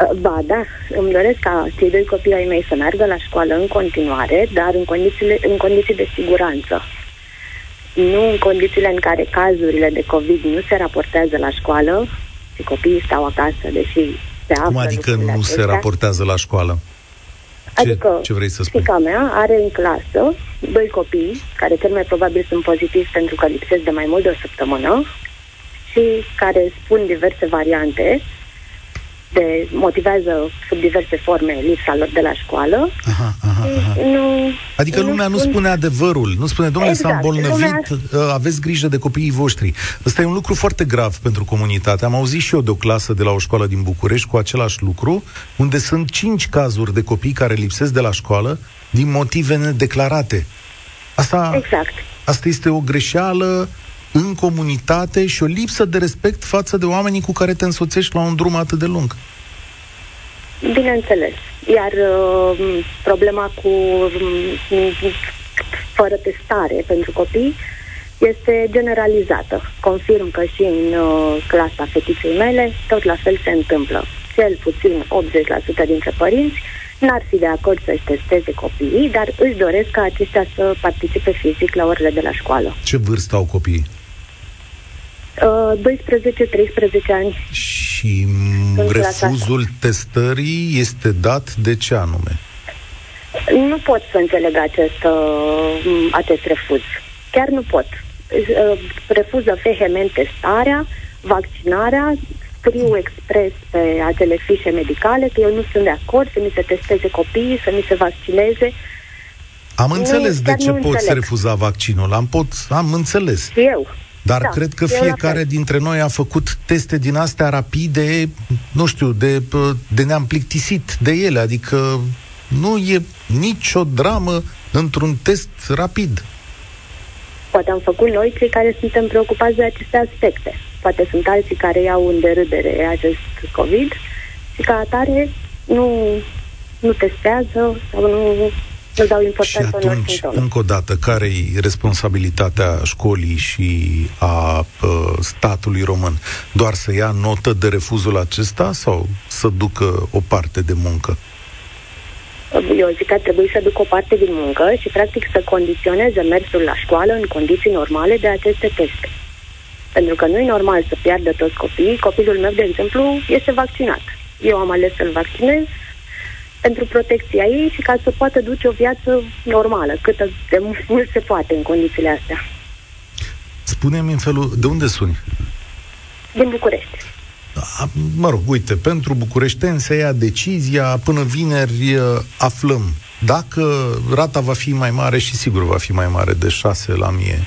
[0.00, 0.62] Uh, ba, da,
[0.98, 4.70] îmi doresc ca cei doi copii ai mei să meargă la școală în continuare, dar
[4.74, 6.82] în, condițiile, în condiții de siguranță.
[7.94, 12.06] Nu în condițiile în care cazurile de COVID nu se raportează la școală
[12.54, 14.02] și copiii stau acasă, deși
[14.46, 15.64] se află Cum adică nu acestea.
[15.64, 16.78] se raportează la școală?
[17.64, 18.80] Ce, adică, ce vrei să spui?
[18.80, 20.34] Fica mea are în clasă
[20.72, 24.28] doi copii, care cel mai probabil sunt pozitivi pentru că lipsesc de mai mult de
[24.28, 25.04] o săptămână
[25.90, 28.20] și care spun diverse variante
[29.32, 32.90] de motivează sub diverse forme lipsa lor de la școală.
[33.04, 33.94] Aha, aha, aha.
[34.02, 37.80] Nu, adică lumea nu, nu spune adevărul, nu spune, domnule, exact, s-a îmbolnăvit, lumea...
[38.12, 39.72] Uh, aveți grijă de copiii voștri.
[40.06, 42.04] Ăsta e un lucru foarte grav pentru comunitate.
[42.04, 44.82] Am auzit și eu de o clasă de la o școală din București cu același
[44.82, 45.22] lucru,
[45.56, 48.58] unde sunt cinci cazuri de copii care lipsesc de la școală
[48.90, 50.46] din motive nedeclarate.
[51.14, 51.92] Asta, exact.
[52.24, 53.68] asta este o greșeală
[54.12, 58.20] în comunitate și o lipsă de respect față de oamenii cu care te însoțești la
[58.20, 59.16] un drum atât de lung.
[60.72, 61.34] Bineînțeles.
[61.74, 65.28] Iar uh, problema cu uh,
[65.94, 67.54] fără testare pentru copii
[68.18, 69.62] este generalizată.
[69.80, 74.04] Confirm că și în uh, clasa fetiței mele tot la fel se întâmplă.
[74.34, 75.04] Cel puțin
[75.82, 76.58] 80% dintre părinți
[76.98, 81.74] n-ar fi de acord să-și testeze copiii, dar își doresc ca aceștia să participe fizic
[81.74, 82.74] la orele de la școală.
[82.84, 83.84] Ce vârstă au copiii?
[85.38, 87.36] 12-13 ani.
[87.50, 88.26] Și
[88.88, 92.38] refuzul testării este dat de ce anume?
[93.68, 96.80] Nu pot să înțeleg acest, uh, acest refuz.
[97.30, 97.86] Chiar nu pot.
[98.30, 100.86] Uh, refuză vehement testarea,
[101.20, 102.14] vaccinarea,
[102.58, 106.60] scriu expres pe acele fișe medicale că eu nu sunt de acord să mi se
[106.60, 108.72] testeze copiii, să mi se vaccineze.
[109.74, 111.14] Am înțeles nu, de ce poți înțeleg.
[111.14, 112.12] refuza vaccinul.
[112.12, 113.50] Am, pot, am înțeles.
[113.50, 113.86] Și eu.
[114.28, 118.28] Dar da, cred că fiecare dintre noi a făcut teste din astea rapide,
[118.72, 119.42] nu știu, de,
[119.94, 121.38] de ne-am plictisit de ele.
[121.38, 122.00] Adică
[122.48, 126.24] nu e nicio dramă într-un test rapid.
[127.50, 130.54] Poate am făcut noi cei care suntem preocupați de aceste aspecte.
[130.80, 133.92] Poate sunt alții care iau în derâdere acest COVID
[134.54, 135.28] și ca atare
[135.64, 136.08] nu,
[136.78, 138.50] nu testează sau nu
[138.98, 145.12] îl dau importanță și atunci, încă o dată, care e responsabilitatea școlii și a uh,
[145.20, 146.18] statului român?
[146.52, 151.16] Doar să ia notă de refuzul acesta sau să ducă o parte de muncă?
[152.78, 156.20] Eu zic că ar trebui să ducă o parte din muncă și, practic, să condiționeze
[156.20, 159.08] mersul la școală în condiții normale de aceste teste.
[159.92, 161.98] Pentru că nu e normal să piardă toți copiii.
[161.98, 164.00] Copilul meu, de exemplu, este vaccinat.
[164.40, 165.62] Eu am ales să-l vaccinez
[166.60, 170.16] pentru protecția ei și ca să poată duce o viață normală, cât
[170.50, 172.38] de mult se poate în condițiile astea.
[173.62, 175.18] Spune-mi în felul, de unde suni?
[176.34, 176.98] Din București.
[177.78, 181.98] A, mă rog, uite, pentru bucureșteni se ia decizia, până vineri
[182.38, 182.82] aflăm
[183.18, 187.10] dacă rata va fi mai mare și sigur va fi mai mare de 6 la
[187.10, 187.38] mie.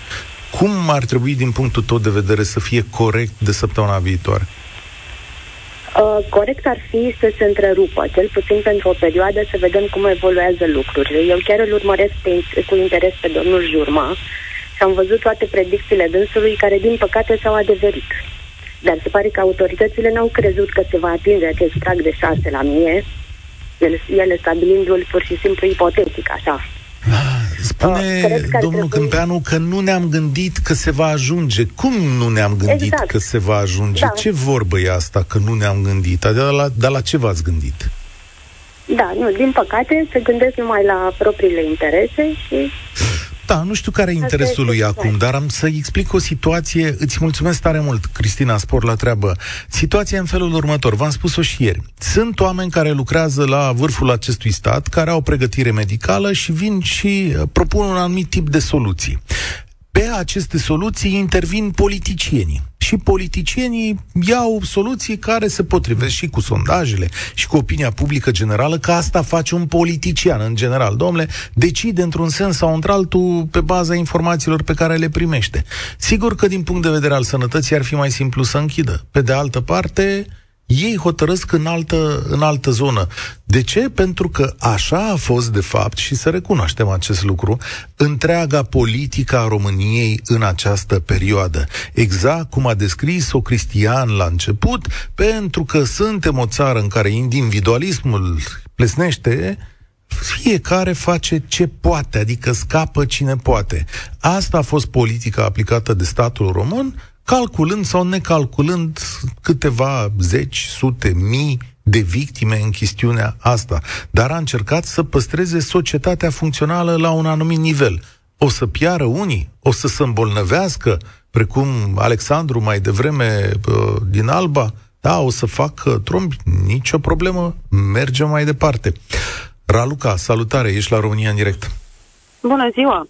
[0.57, 4.47] Cum ar trebui din punctul tău de vedere să fie corect de săptămâna viitoare?
[4.47, 4.60] Uh,
[6.29, 10.65] corect ar fi să se întrerupă, cel puțin pentru o perioadă, să vedem cum evoluează
[10.67, 11.19] lucrurile.
[11.19, 14.15] Eu chiar îl urmăresc pe, cu interes pe domnul Jurma
[14.75, 18.11] și am văzut toate predicțiile dânsului care, din păcate, s-au adeverit.
[18.79, 22.49] Dar se pare că autoritățile n-au crezut că se va atinge acest prag de 6
[22.51, 23.03] la mie,
[23.77, 26.61] ele, ele stabilindu-l pur și simplu ipotetic, așa.
[27.63, 28.89] Spune uh, domnul trebui...
[28.89, 31.63] Câmpeanu că nu ne-am gândit că se va ajunge.
[31.75, 33.09] Cum nu ne-am gândit exact.
[33.09, 34.05] că se va ajunge?
[34.05, 34.07] Da.
[34.07, 36.19] Ce vorbă e asta că nu ne-am gândit?
[36.19, 37.89] Dar la, dar la ce v-ați gândit?
[38.95, 42.71] Da, nu, din păcate se gândesc numai la propriile interese și
[43.45, 46.95] da, nu știu care e interesul lui acum, dar am să-i explic o situație.
[46.97, 49.35] Îți mulțumesc tare mult, Cristina, spor la treabă.
[49.69, 51.81] Situația în felul următor, v-am spus-o și ieri.
[51.97, 57.33] Sunt oameni care lucrează la vârful acestui stat, care au pregătire medicală și vin și
[57.37, 59.21] uh, propun un anumit tip de soluții.
[59.91, 62.70] pe aceste soluții intervin politicienii.
[62.81, 68.77] Și politicienii iau soluții care se potrivesc și cu sondajele și cu opinia publică generală,
[68.77, 70.95] că asta face un politician în general.
[70.95, 75.63] Domnule, decide într-un sens sau într-altul pe baza informațiilor pe care le primește.
[75.97, 79.05] Sigur că din punct de vedere al sănătății ar fi mai simplu să închidă.
[79.11, 80.25] Pe de altă parte,
[80.71, 83.07] ei hotărăsc în altă, în altă zonă.
[83.43, 83.89] De ce?
[83.89, 87.57] Pentru că așa a fost, de fapt, și să recunoaștem acest lucru,
[87.95, 91.65] întreaga politică a României în această perioadă.
[91.93, 98.39] Exact cum a descris-o Cristian la început, pentru că suntem o țară în care individualismul
[98.75, 99.57] plesnește,
[100.07, 103.85] fiecare face ce poate, adică scapă cine poate.
[104.19, 108.99] Asta a fost politica aplicată de statul român, calculând sau necalculând
[109.41, 116.29] câteva zeci, sute, mii de victime în chestiunea asta, dar a încercat să păstreze societatea
[116.29, 118.01] funcțională la un anumit nivel.
[118.37, 120.97] O să piară unii, o să se îmbolnăvească,
[121.29, 123.51] precum Alexandru mai devreme
[124.09, 127.55] din Alba, da, o să facă trombi, nicio problemă,
[127.93, 128.93] mergem mai departe.
[129.65, 131.71] Raluca, salutare, ești la România în direct.
[132.41, 133.07] Bună ziua!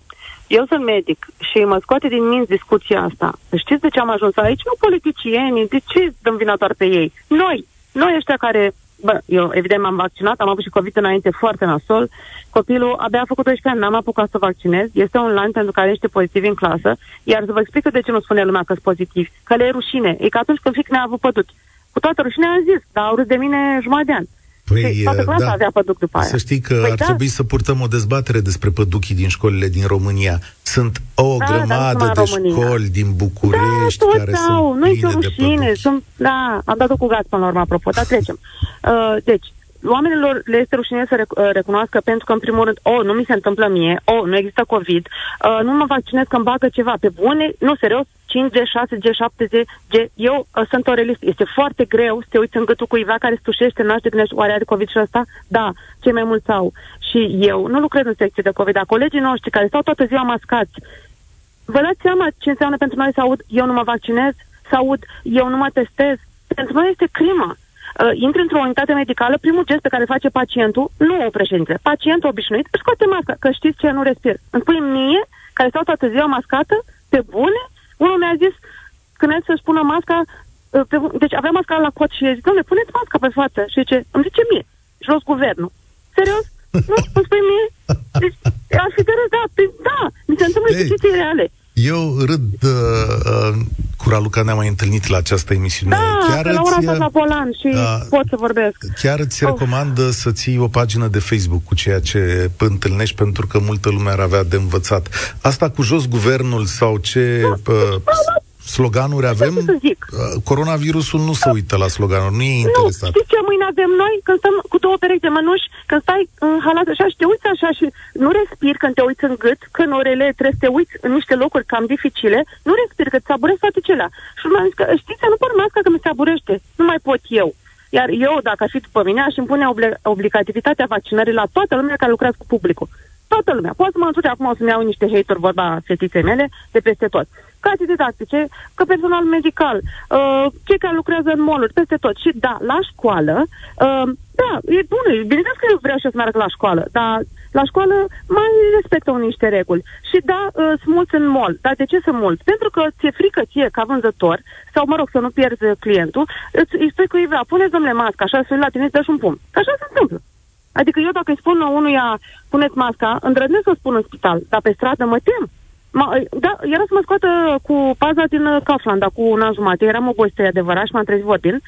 [0.58, 3.30] Eu sunt medic și mă scoate din minți discuția asta.
[3.56, 4.66] Știți de ce am ajuns aici?
[4.66, 7.14] Nu politicienii, de ce dăm vina doar pe ei?
[7.28, 11.66] Noi, noi ăștia care, bă, eu evident m-am vaccinat, am avut și COVID înainte foarte
[11.66, 12.10] nasol,
[12.50, 15.90] copilul abia a făcut 12 ani, n-am apucat să vaccinez, este online pentru că are
[15.90, 18.88] niște pozitivi în clasă, iar să vă explic de ce nu spune lumea că sunt
[18.90, 21.48] pozitivi, că le e rușine, e că atunci când fic ne-a avut pădut.
[21.94, 24.30] Cu toată rușinea am zis, dar au râs de mine jumătate de ani.
[24.72, 26.28] Păi, toată clasa da, avea păduc după aia.
[26.28, 27.06] Să știi că păi ar da.
[27.06, 30.40] trebui să purtăm o dezbatere despre păduchii din școlile din România.
[30.62, 32.66] Sunt o da, grămadă de România.
[32.66, 35.74] școli din București da, care au, sunt nu-i rușine.
[35.74, 38.40] Sunt, da, am dat-o cu gaz până la urmă, apropo, dar trecem.
[38.82, 39.46] Uh, deci,
[39.86, 43.24] oamenilor le este rușine să uh, recunoască pentru că, în primul rând, o, nu mi
[43.28, 46.94] se întâmplă mie, o, nu există COVID, uh, nu mă vaccinez că îmi bagă ceva.
[47.00, 49.56] Pe bune, nu, serios, 5G, 6G, 7G,
[49.91, 49.94] G.
[50.15, 51.26] Eu uh, sunt o realistă.
[51.26, 54.63] Este foarte greu să te uiți în gâtul cuiva care stușește, n-aș de oare are
[54.63, 55.22] COVID și ăsta?
[55.48, 56.72] Da, cei mai mulți au.
[57.10, 60.22] Și eu nu lucrez în secție de COVID, dar colegii noștri care stau toată ziua
[60.22, 60.72] mascați,
[61.65, 64.34] vă dați seama ce înseamnă pentru noi să aud eu nu mă vaccinez,
[64.70, 66.17] să aud eu nu mă testez?
[66.56, 70.91] Pentru noi este crimă uh, intri într-o unitate medicală, primul gest pe care face pacientul,
[70.98, 74.36] nu o președinte, pacientul obișnuit, își scoate masca, că știți ce, nu respir.
[74.50, 75.22] Îmi spui mie,
[75.54, 76.76] care stau toată ziua mascată,
[77.10, 77.62] pe bune,
[78.04, 78.56] unul mi-a zis,
[79.20, 82.96] când să-și pună masca, uh, pe, deci avea masca la cot și zic, domnule, puneți
[82.98, 83.62] masca pe față.
[83.72, 84.64] Și zice, îmi zice mie,
[85.08, 85.72] jos guvernul.
[86.16, 86.46] Serios?
[86.90, 87.66] Nu, îmi spui mie?
[88.24, 88.38] Deci,
[88.84, 89.44] ar fi de râs, da,
[89.90, 91.46] da, mi se întâmplă situații reale.
[91.84, 92.70] Eu râd uh,
[93.26, 93.56] uh,
[93.98, 95.96] cu Raluca, ne-am mai întâlnit la această emisiune.
[95.96, 98.76] Da, chiar la ora asta la volan și uh, pot să vorbesc.
[99.02, 99.50] Chiar îți oh.
[99.50, 104.10] recomand să ții o pagină de Facebook cu ceea ce întâlnești, pentru că multă lume
[104.10, 105.08] ar avea de învățat.
[105.41, 107.41] Asta cu jos guvernul sau ce...
[107.41, 108.02] Da, uh,
[108.76, 110.00] sloganuri avem, să zic?
[110.10, 110.18] Uh,
[110.50, 113.10] coronavirusul nu se uită la sloganuri, nu e interesat.
[113.10, 114.14] Nu, știți ce mâine avem noi?
[114.26, 117.48] Când stăm cu două perechi de mănuși, când stai în halat așa și te uiți
[117.54, 117.86] așa și
[118.24, 121.36] nu respiri când te uiți în gât, când orele trebuie să te uiți în niște
[121.44, 124.10] locuri cam dificile, nu respiri, că îți aburezi toate celea.
[124.40, 127.22] Și mi-am zis că, știți, nu pun masca că mi se aburește, nu mai pot
[127.44, 127.50] eu.
[127.98, 129.66] Iar eu, dacă aș fi după mine, aș impune
[130.14, 132.88] obligativitatea vaccinării la toată lumea care lucrează cu publicul.
[133.34, 133.74] Toată lumea.
[133.82, 137.08] Poți să mă însuci acum o să-mi iau niște hater, vorba fetiței mele, de peste
[137.08, 137.28] tot
[137.65, 138.39] case didactice,
[138.78, 142.15] că personal medical, uh, cei care lucrează în moluri, peste tot.
[142.24, 143.36] Și da, la școală,
[143.86, 144.08] uh,
[144.41, 147.17] da, e bună, bineînțeles că eu vreau și să meargă la școală, dar
[147.52, 147.96] la școală
[148.38, 149.84] mai respectă niște reguli.
[150.10, 151.54] Și da, uh, sunt mulți în mall.
[151.65, 152.44] Dar de ce sunt mulți?
[152.52, 154.38] Pentru că ți-e frică ție ca vânzător,
[154.74, 158.39] sau mă rog, să nu pierzi clientul, îți, îi spui cuiva, puneți domnule masca, așa
[158.48, 159.38] să la tine, îți un pumn.
[159.60, 160.17] Așa se întâmplă.
[160.72, 164.72] Adică eu dacă îi spun unuia, puneți masca, îndrăznesc să spun în spital, dar pe
[164.76, 165.50] stradă mă tem.
[165.92, 166.06] Ma,
[166.46, 167.30] da, era să mă scoată
[167.68, 169.86] cu paza din uh, Kaufland, cu un an jumate.
[169.86, 171.60] Eram obosită, adevărat, și m-am trezit vorbind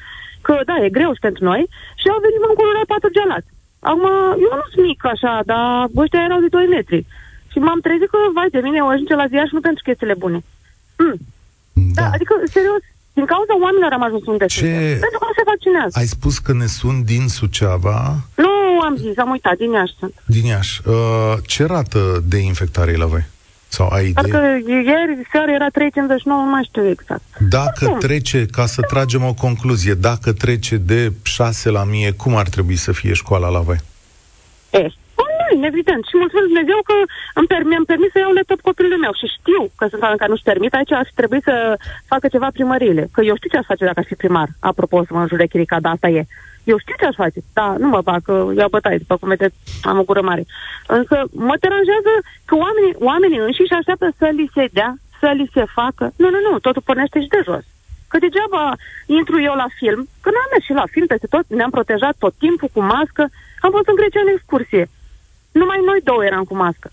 [0.46, 1.62] că, da, e greu și pentru noi.
[2.00, 3.50] Și au venit în culoare patru gelați.
[3.88, 4.04] Acum,
[4.46, 7.06] eu nu sunt mic așa, dar ăștia erau de 2 metri.
[7.52, 10.16] Și m-am trezit că, vai de mine, o ajunge la ziua și nu pentru chestiile
[10.22, 10.38] bune.
[10.98, 11.16] Mm.
[11.96, 12.02] Da.
[12.02, 12.82] da, adică, serios,
[13.14, 14.58] din cauza oamenilor am ajuns unde Ce...
[14.58, 15.00] sunt.
[15.04, 15.98] Pentru că nu se vaccinează.
[15.98, 18.18] Ai spus că ne sunt din Suceava?
[18.34, 20.14] Nu am zis, am uitat, din Iași sunt.
[20.26, 20.80] Din Iași.
[20.84, 20.94] Uh,
[21.46, 23.24] ce rată de infectare e la voi?
[23.68, 24.22] Sau ai idee?
[24.22, 25.70] Parcă ieri seara era 3,59,
[26.24, 27.22] nu mai știu exact.
[27.48, 27.98] Dacă cum?
[27.98, 32.76] trece, ca să tragem o concluzie, dacă trece de 6 la mie, cum ar trebui
[32.76, 33.78] să fie școala la voi?
[34.70, 34.88] E,
[35.54, 36.02] online, evident.
[36.04, 36.96] Și mulțumesc Dumnezeu că
[37.38, 40.30] îmi per- mi-am permis să iau laptop copilului meu și știu că sunt oameni care
[40.30, 40.74] nu-și permit.
[40.74, 41.54] Aici ar trebui să
[42.12, 43.02] facă ceva primările.
[43.14, 44.48] Că eu știu ce ar face dacă ar fi primar.
[44.70, 46.24] Apropo, să mă înjure chirica, dar asta e.
[46.72, 49.56] Eu știu ce aș face, da, nu mă fac, că iau bătaie, după cum vedeți,
[49.82, 50.44] am o gură mare.
[50.86, 51.16] Însă
[51.48, 52.12] mă deranjează
[52.48, 56.04] că oamenii, oamenii înșiși așteaptă să li se dea, să li se facă.
[56.16, 57.64] Nu, nu, nu, totul pornește și de jos.
[58.10, 58.64] Că degeaba
[59.06, 62.34] intru eu la film, că n-am mers și la film peste tot, ne-am protejat tot
[62.44, 63.22] timpul cu mască,
[63.64, 64.84] am fost în Grecia în excursie.
[65.60, 66.90] Numai noi două eram cu mască.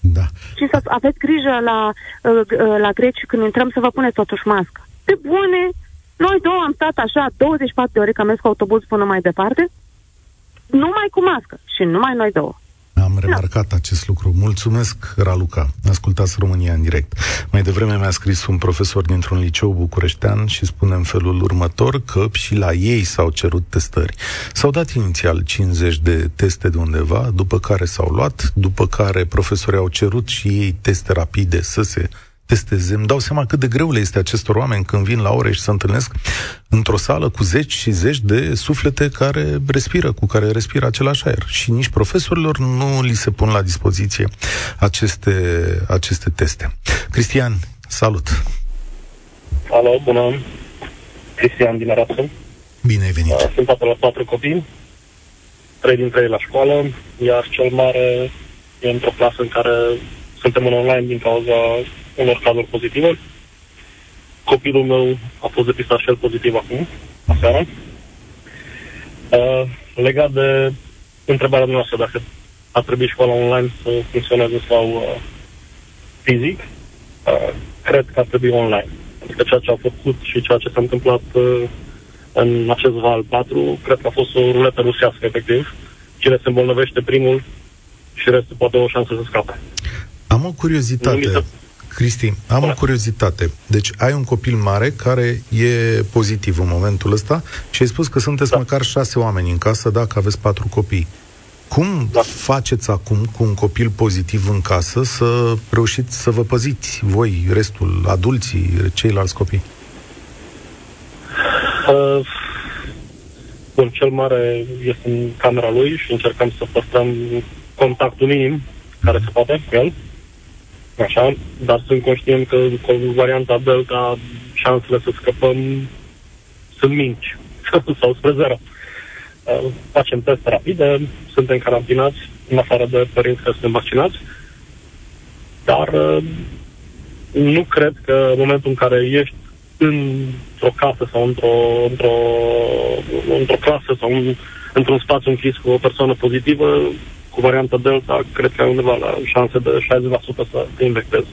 [0.00, 0.26] Da.
[0.58, 4.46] Și să aveți grijă la, uh, uh, la greci când intrăm să vă puneți totuși
[4.46, 4.80] mască.
[5.04, 5.62] Pe bune,
[6.16, 9.20] noi două am stat așa 24 de ore, că am mers cu autobuz până mai
[9.20, 9.68] departe,
[10.66, 12.54] numai cu mască și numai noi două.
[12.94, 13.76] Am remarcat da.
[13.76, 14.34] acest lucru.
[14.36, 15.70] Mulțumesc, Raluca.
[15.88, 17.12] Ascultați România în direct.
[17.50, 22.26] Mai devreme mi-a scris un profesor dintr-un liceu bucureștean și spune în felul următor că
[22.32, 24.16] și la ei s-au cerut testări.
[24.52, 29.78] S-au dat inițial 50 de teste de undeva, după care s-au luat, după care profesorii
[29.78, 32.08] au cerut și ei teste rapide să se
[32.52, 32.94] testeze.
[32.94, 35.60] Îmi dau seama cât de greu le este acestor oameni când vin la ore și
[35.60, 36.12] se întâlnesc
[36.68, 41.44] într-o sală cu zeci și zeci de suflete care respiră, cu care respiră același aer.
[41.46, 44.28] Și nici profesorilor nu li se pun la dispoziție
[44.78, 45.34] aceste,
[45.88, 46.76] aceste teste.
[47.10, 47.52] Cristian,
[47.88, 48.42] salut!
[49.70, 50.38] Alo, bună!
[51.34, 52.30] Cristian din Arad
[52.86, 53.32] Bine ai venit!
[53.54, 54.64] Sunt tatăl la patru copii,
[55.80, 56.84] trei dintre ei la școală,
[57.24, 58.30] iar cel mare
[58.80, 59.74] e într-o clasă în care
[60.40, 61.58] suntem în online din cauza
[62.14, 63.18] unor cazuri pozitive.
[64.44, 66.86] Copilul meu a fost depistat și el pozitiv acum,
[67.26, 67.66] aseară.
[69.28, 69.62] Uh,
[69.94, 70.72] legat de
[71.24, 72.22] întrebarea noastră dacă
[72.72, 75.20] a trebuit școala online să funcționeze sau uh,
[76.22, 78.88] fizic, uh, cred că ar trebui online.
[79.22, 81.62] Adică ceea ce a făcut și ceea ce s-a întâmplat uh,
[82.32, 85.74] în acest val 4, cred că a fost o ruletă rusească, efectiv.
[86.18, 87.42] Cine se îmbolnăvește primul
[88.14, 89.58] și restul poate o șansă să scape.
[90.26, 91.44] Am o curiozitate.
[91.94, 93.50] Cristi, am o curiozitate.
[93.66, 98.18] Deci ai un copil mare care e pozitiv în momentul ăsta și ai spus că
[98.18, 98.56] sunteți da.
[98.56, 101.06] măcar șase oameni în casă dacă aveți patru copii.
[101.68, 102.20] Cum da.
[102.22, 108.04] faceți acum cu un copil pozitiv în casă să reușiți să vă păziți voi, restul,
[108.06, 109.62] adulții, ceilalți copii?
[111.88, 112.26] Uh,
[113.74, 117.14] bun, cel mare este în camera lui și încercăm să păstrăm
[117.74, 118.62] contactul minim
[119.04, 119.92] care se poate cu el.
[120.98, 121.34] Așa,
[121.64, 124.18] dar sunt conștient că cu varianta Delta
[124.54, 125.88] șansele să scăpăm
[126.78, 127.36] sunt mici
[128.00, 128.58] sau spre zero.
[129.44, 131.00] Uh, facem teste rapide,
[131.32, 132.16] suntem carantinați,
[132.48, 134.16] în afară de părinți care sunt vaccinați,
[135.64, 136.22] dar uh,
[137.32, 139.34] nu cred că în momentul în care ești
[139.76, 142.16] într-o casă sau într-o, într-o,
[143.38, 144.34] într-o clasă sau în,
[144.72, 146.80] într-un spațiu închis cu o persoană pozitivă,
[147.32, 149.86] cu varianta Delta, cred că ai undeva la șanse de
[150.44, 151.26] 60% să te infectezi.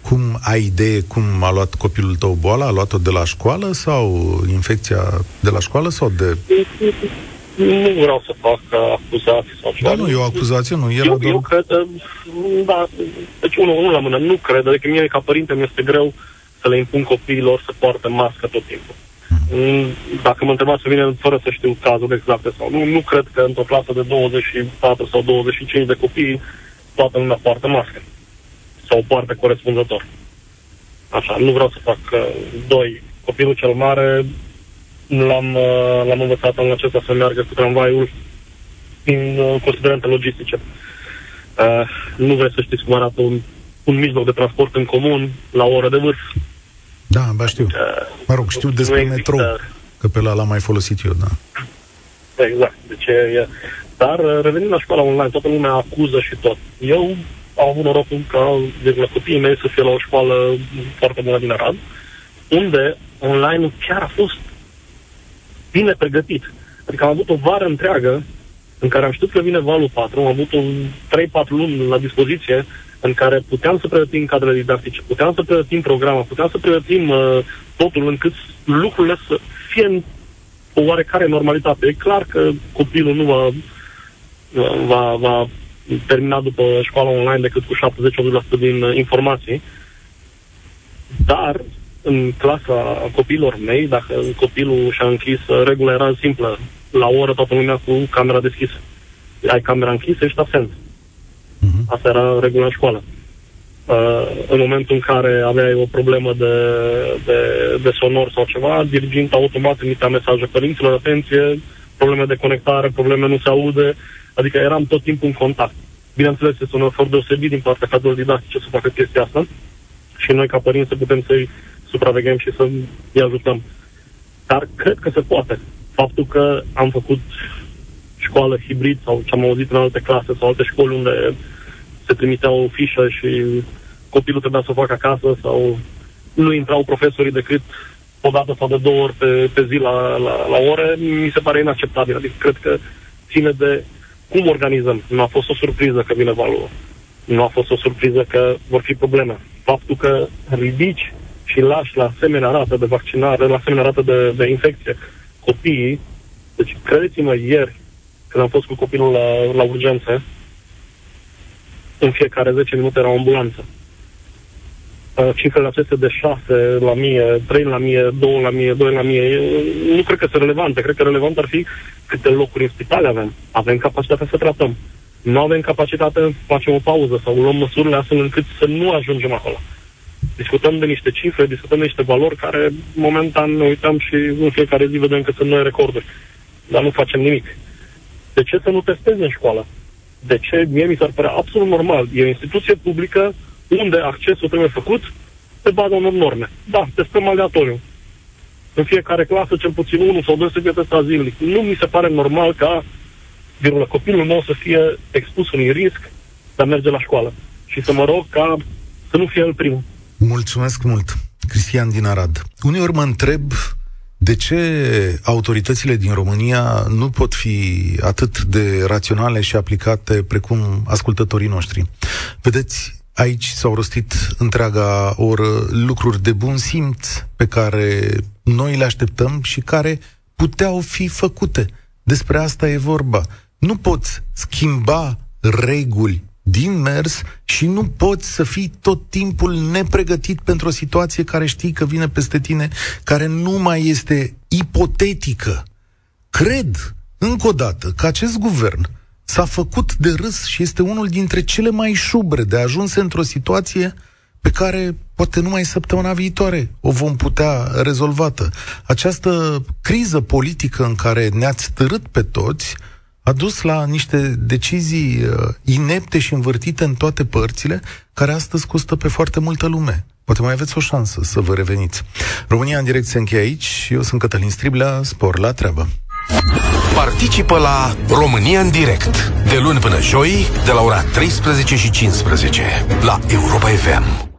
[0.00, 2.66] Cum ai idee cum a luat copilul tău boala?
[2.66, 4.04] A luat-o de la școală sau
[4.48, 5.02] infecția
[5.40, 6.36] de la școală sau de...
[7.56, 9.88] Nu vreau să fac acuzații sau ceva.
[9.88, 10.92] Da, nu, e o acuzație, nu.
[10.92, 11.32] Era eu, doar...
[11.32, 11.64] eu cred,
[12.64, 12.88] da,
[13.40, 16.12] deci unul, unul la mână, nu cred, adică mie ca părinte mi este greu
[16.60, 18.94] să le impun copiilor să poartă mască tot timpul.
[19.52, 19.86] Mm,
[20.22, 23.40] dacă mă întrebați să vine fără să știu cazul exact sau nu, nu cred că
[23.40, 26.40] într-o clasă de 24 sau 25 de copii
[26.94, 28.02] toată lumea poartă mască
[28.88, 30.06] sau o poartă corespunzător.
[31.08, 32.26] Așa, nu vreau să fac uh,
[32.68, 33.02] doi.
[33.24, 34.24] Copilul cel mare
[35.06, 38.10] l-am, uh, l-am învățat în acesta să meargă cu tramvaiul
[39.04, 40.60] din uh, considerente logistice.
[41.58, 43.40] Uh, nu vreți să știți cum arată un,
[43.84, 46.18] un mijloc de transport în comun la o oră de vârf.
[47.10, 47.66] Da, ba știu.
[48.26, 49.40] Mă rog, știu despre metrou,
[49.98, 51.28] că pe la l-am mai folosit eu, da.
[52.44, 53.48] Exact, deci e...
[53.96, 56.56] Dar uh, revenind la școala online, toată lumea acuză și tot.
[56.78, 57.16] Eu
[57.58, 60.56] am avut norocul ca de la copiii mei să fie la o școală
[60.98, 61.74] foarte bună din Arad,
[62.48, 64.38] unde online chiar a fost
[65.70, 66.52] bine pregătit.
[66.84, 68.22] Adică am avut o vară întreagă
[68.78, 70.84] în care am știut că vine valul 4, am avut un
[71.44, 72.66] 3-4 luni la dispoziție
[73.00, 77.38] în care puteam să pregătim cadrele didactice, puteam să pregătim programa, puteam să pregătim uh,
[77.76, 78.32] totul încât
[78.64, 79.38] lucrurile să
[79.68, 80.02] fie în
[80.74, 81.86] o oarecare normalitate.
[81.86, 83.48] E clar că copilul nu va,
[84.86, 85.48] va, va
[86.06, 87.74] termina după școala online decât cu
[88.56, 89.62] 70-80% din uh, informații,
[91.26, 91.60] dar
[92.02, 96.58] în clasa copiilor mei, dacă copilul și-a închis, uh, regula era simplă,
[96.90, 98.80] la o oră toată lumea cu camera deschisă.
[99.48, 100.70] Ai camera închisă, ești absent.
[101.60, 101.84] Uh-huh.
[101.86, 103.02] Asta era regula în școală.
[103.86, 106.54] Uh, în momentul în care aveai o problemă de,
[107.24, 107.38] de,
[107.82, 111.60] de sonor sau ceva, diriginta automat trimitea mesaje părinților, atenție,
[111.96, 113.94] probleme de conectare, probleme nu se aude,
[114.34, 115.74] adică eram tot timpul în contact.
[116.16, 119.46] Bineînțeles, este un efort deosebit din partea cadrelor didactice să facă chestia asta
[120.16, 121.48] și noi ca părinți să putem să-i
[121.90, 123.62] supraveghem și să-i ajutăm.
[124.46, 125.58] Dar cred că se poate.
[125.92, 127.20] Faptul că am făcut
[128.40, 131.34] școală hibrid sau ce am auzit în alte clase sau alte școli unde
[132.06, 133.62] se trimitea o fișă și
[134.08, 135.78] copilul trebuia să o facă acasă sau
[136.34, 137.60] nu intrau profesorii decât
[138.20, 141.40] o dată sau de două ori pe, pe zi la, la, la ore, mi se
[141.40, 142.16] pare inacceptabil.
[142.16, 142.78] Adică cred că
[143.30, 143.84] ține de
[144.28, 145.02] cum organizăm.
[145.06, 146.68] Nu a fost o surpriză că vine valul.
[147.24, 149.38] Nu a fost o surpriză că vor fi probleme.
[149.62, 151.12] Faptul că ridici
[151.44, 154.96] și lași la asemenea rată de vaccinare, la asemenea rată de, de infecție
[155.44, 156.00] copiii,
[156.56, 157.80] deci credeți-mă, ieri,
[158.30, 160.22] când am fost cu copilul la, la urgențe,
[161.98, 163.64] în fiecare 10 minute era o ambulanță.
[165.16, 166.38] Uh, cifrele acestea de 6
[166.80, 169.40] la 1000, 3 la 1000, 2 la 1000, 2 la 1000,
[169.94, 170.80] nu cred că sunt relevante.
[170.80, 171.66] Cred că relevant ar fi
[172.06, 173.32] câte locuri în spitale avem.
[173.50, 174.76] Avem capacitatea să tratăm.
[175.22, 179.60] Nu avem capacitate, facem o pauză sau luăm măsurile astfel încât să nu ajungem acolo.
[180.36, 184.86] Discutăm de niște cifre, discutăm de niște valori care momentan ne uităm și în fiecare
[184.86, 186.04] zi vedem că sunt noi recorduri.
[186.68, 187.44] Dar nu facem nimic.
[188.40, 189.66] De ce să nu testezi în școală?
[190.26, 190.66] De ce?
[190.68, 192.08] Mie mi s-ar părea absolut normal.
[192.14, 193.34] E o instituție publică
[193.68, 195.12] unde accesul trebuie făcut
[195.62, 196.50] pe baza unor norme.
[196.64, 197.80] Da, testăm aleatoriu.
[198.74, 201.34] În fiecare clasă, cel puțin unul sau doi să fie testat zilnic.
[201.38, 202.84] Nu mi se pare normal ca
[203.58, 206.10] virulă, copilul meu să fie expus unui risc
[206.56, 207.32] de a merge la școală.
[207.66, 208.56] Și să mă rog ca
[209.10, 209.82] să nu fie el primul.
[210.16, 211.14] Mulțumesc mult.
[211.48, 212.42] Cristian din Arad.
[212.62, 213.52] Uneori mă întreb
[214.22, 221.48] de ce autoritățile din România nu pot fi atât de raționale și aplicate precum ascultătorii
[221.48, 221.88] noștri?
[222.40, 229.40] Vedeți, aici s-au rostit întreaga oră lucruri de bun simț pe care noi le așteptăm
[229.42, 230.00] și care
[230.34, 231.66] puteau fi făcute.
[232.02, 233.22] Despre asta e vorba.
[233.58, 240.68] Nu poți schimba reguli din mers și nu poți să fii tot timpul nepregătit pentru
[240.68, 242.68] o situație care știi că vine peste tine,
[243.04, 245.62] care nu mai este ipotetică.
[246.30, 248.88] Cred, încă o dată, că acest guvern
[249.24, 253.94] s-a făcut de râs și este unul dintre cele mai șubre de ajuns într-o situație
[254.40, 258.50] pe care poate numai săptămâna viitoare o vom putea rezolvată.
[258.84, 262.76] Această criză politică în care ne-ați târât pe toți
[263.22, 267.80] a dus la niște decizii uh, inepte și învârtite în toate părțile,
[268.12, 270.06] care astăzi costă pe foarte multă lume.
[270.24, 272.02] Poate mai aveți o șansă să vă reveniți.
[272.48, 273.88] România în direct se încheie aici.
[273.90, 275.00] Eu sunt Cătălin Striblea.
[275.02, 275.88] Spor la treabă.
[276.94, 282.62] Participă la România în direct de luni până joi de la ora 13 și 15
[283.02, 284.29] la Europa FM.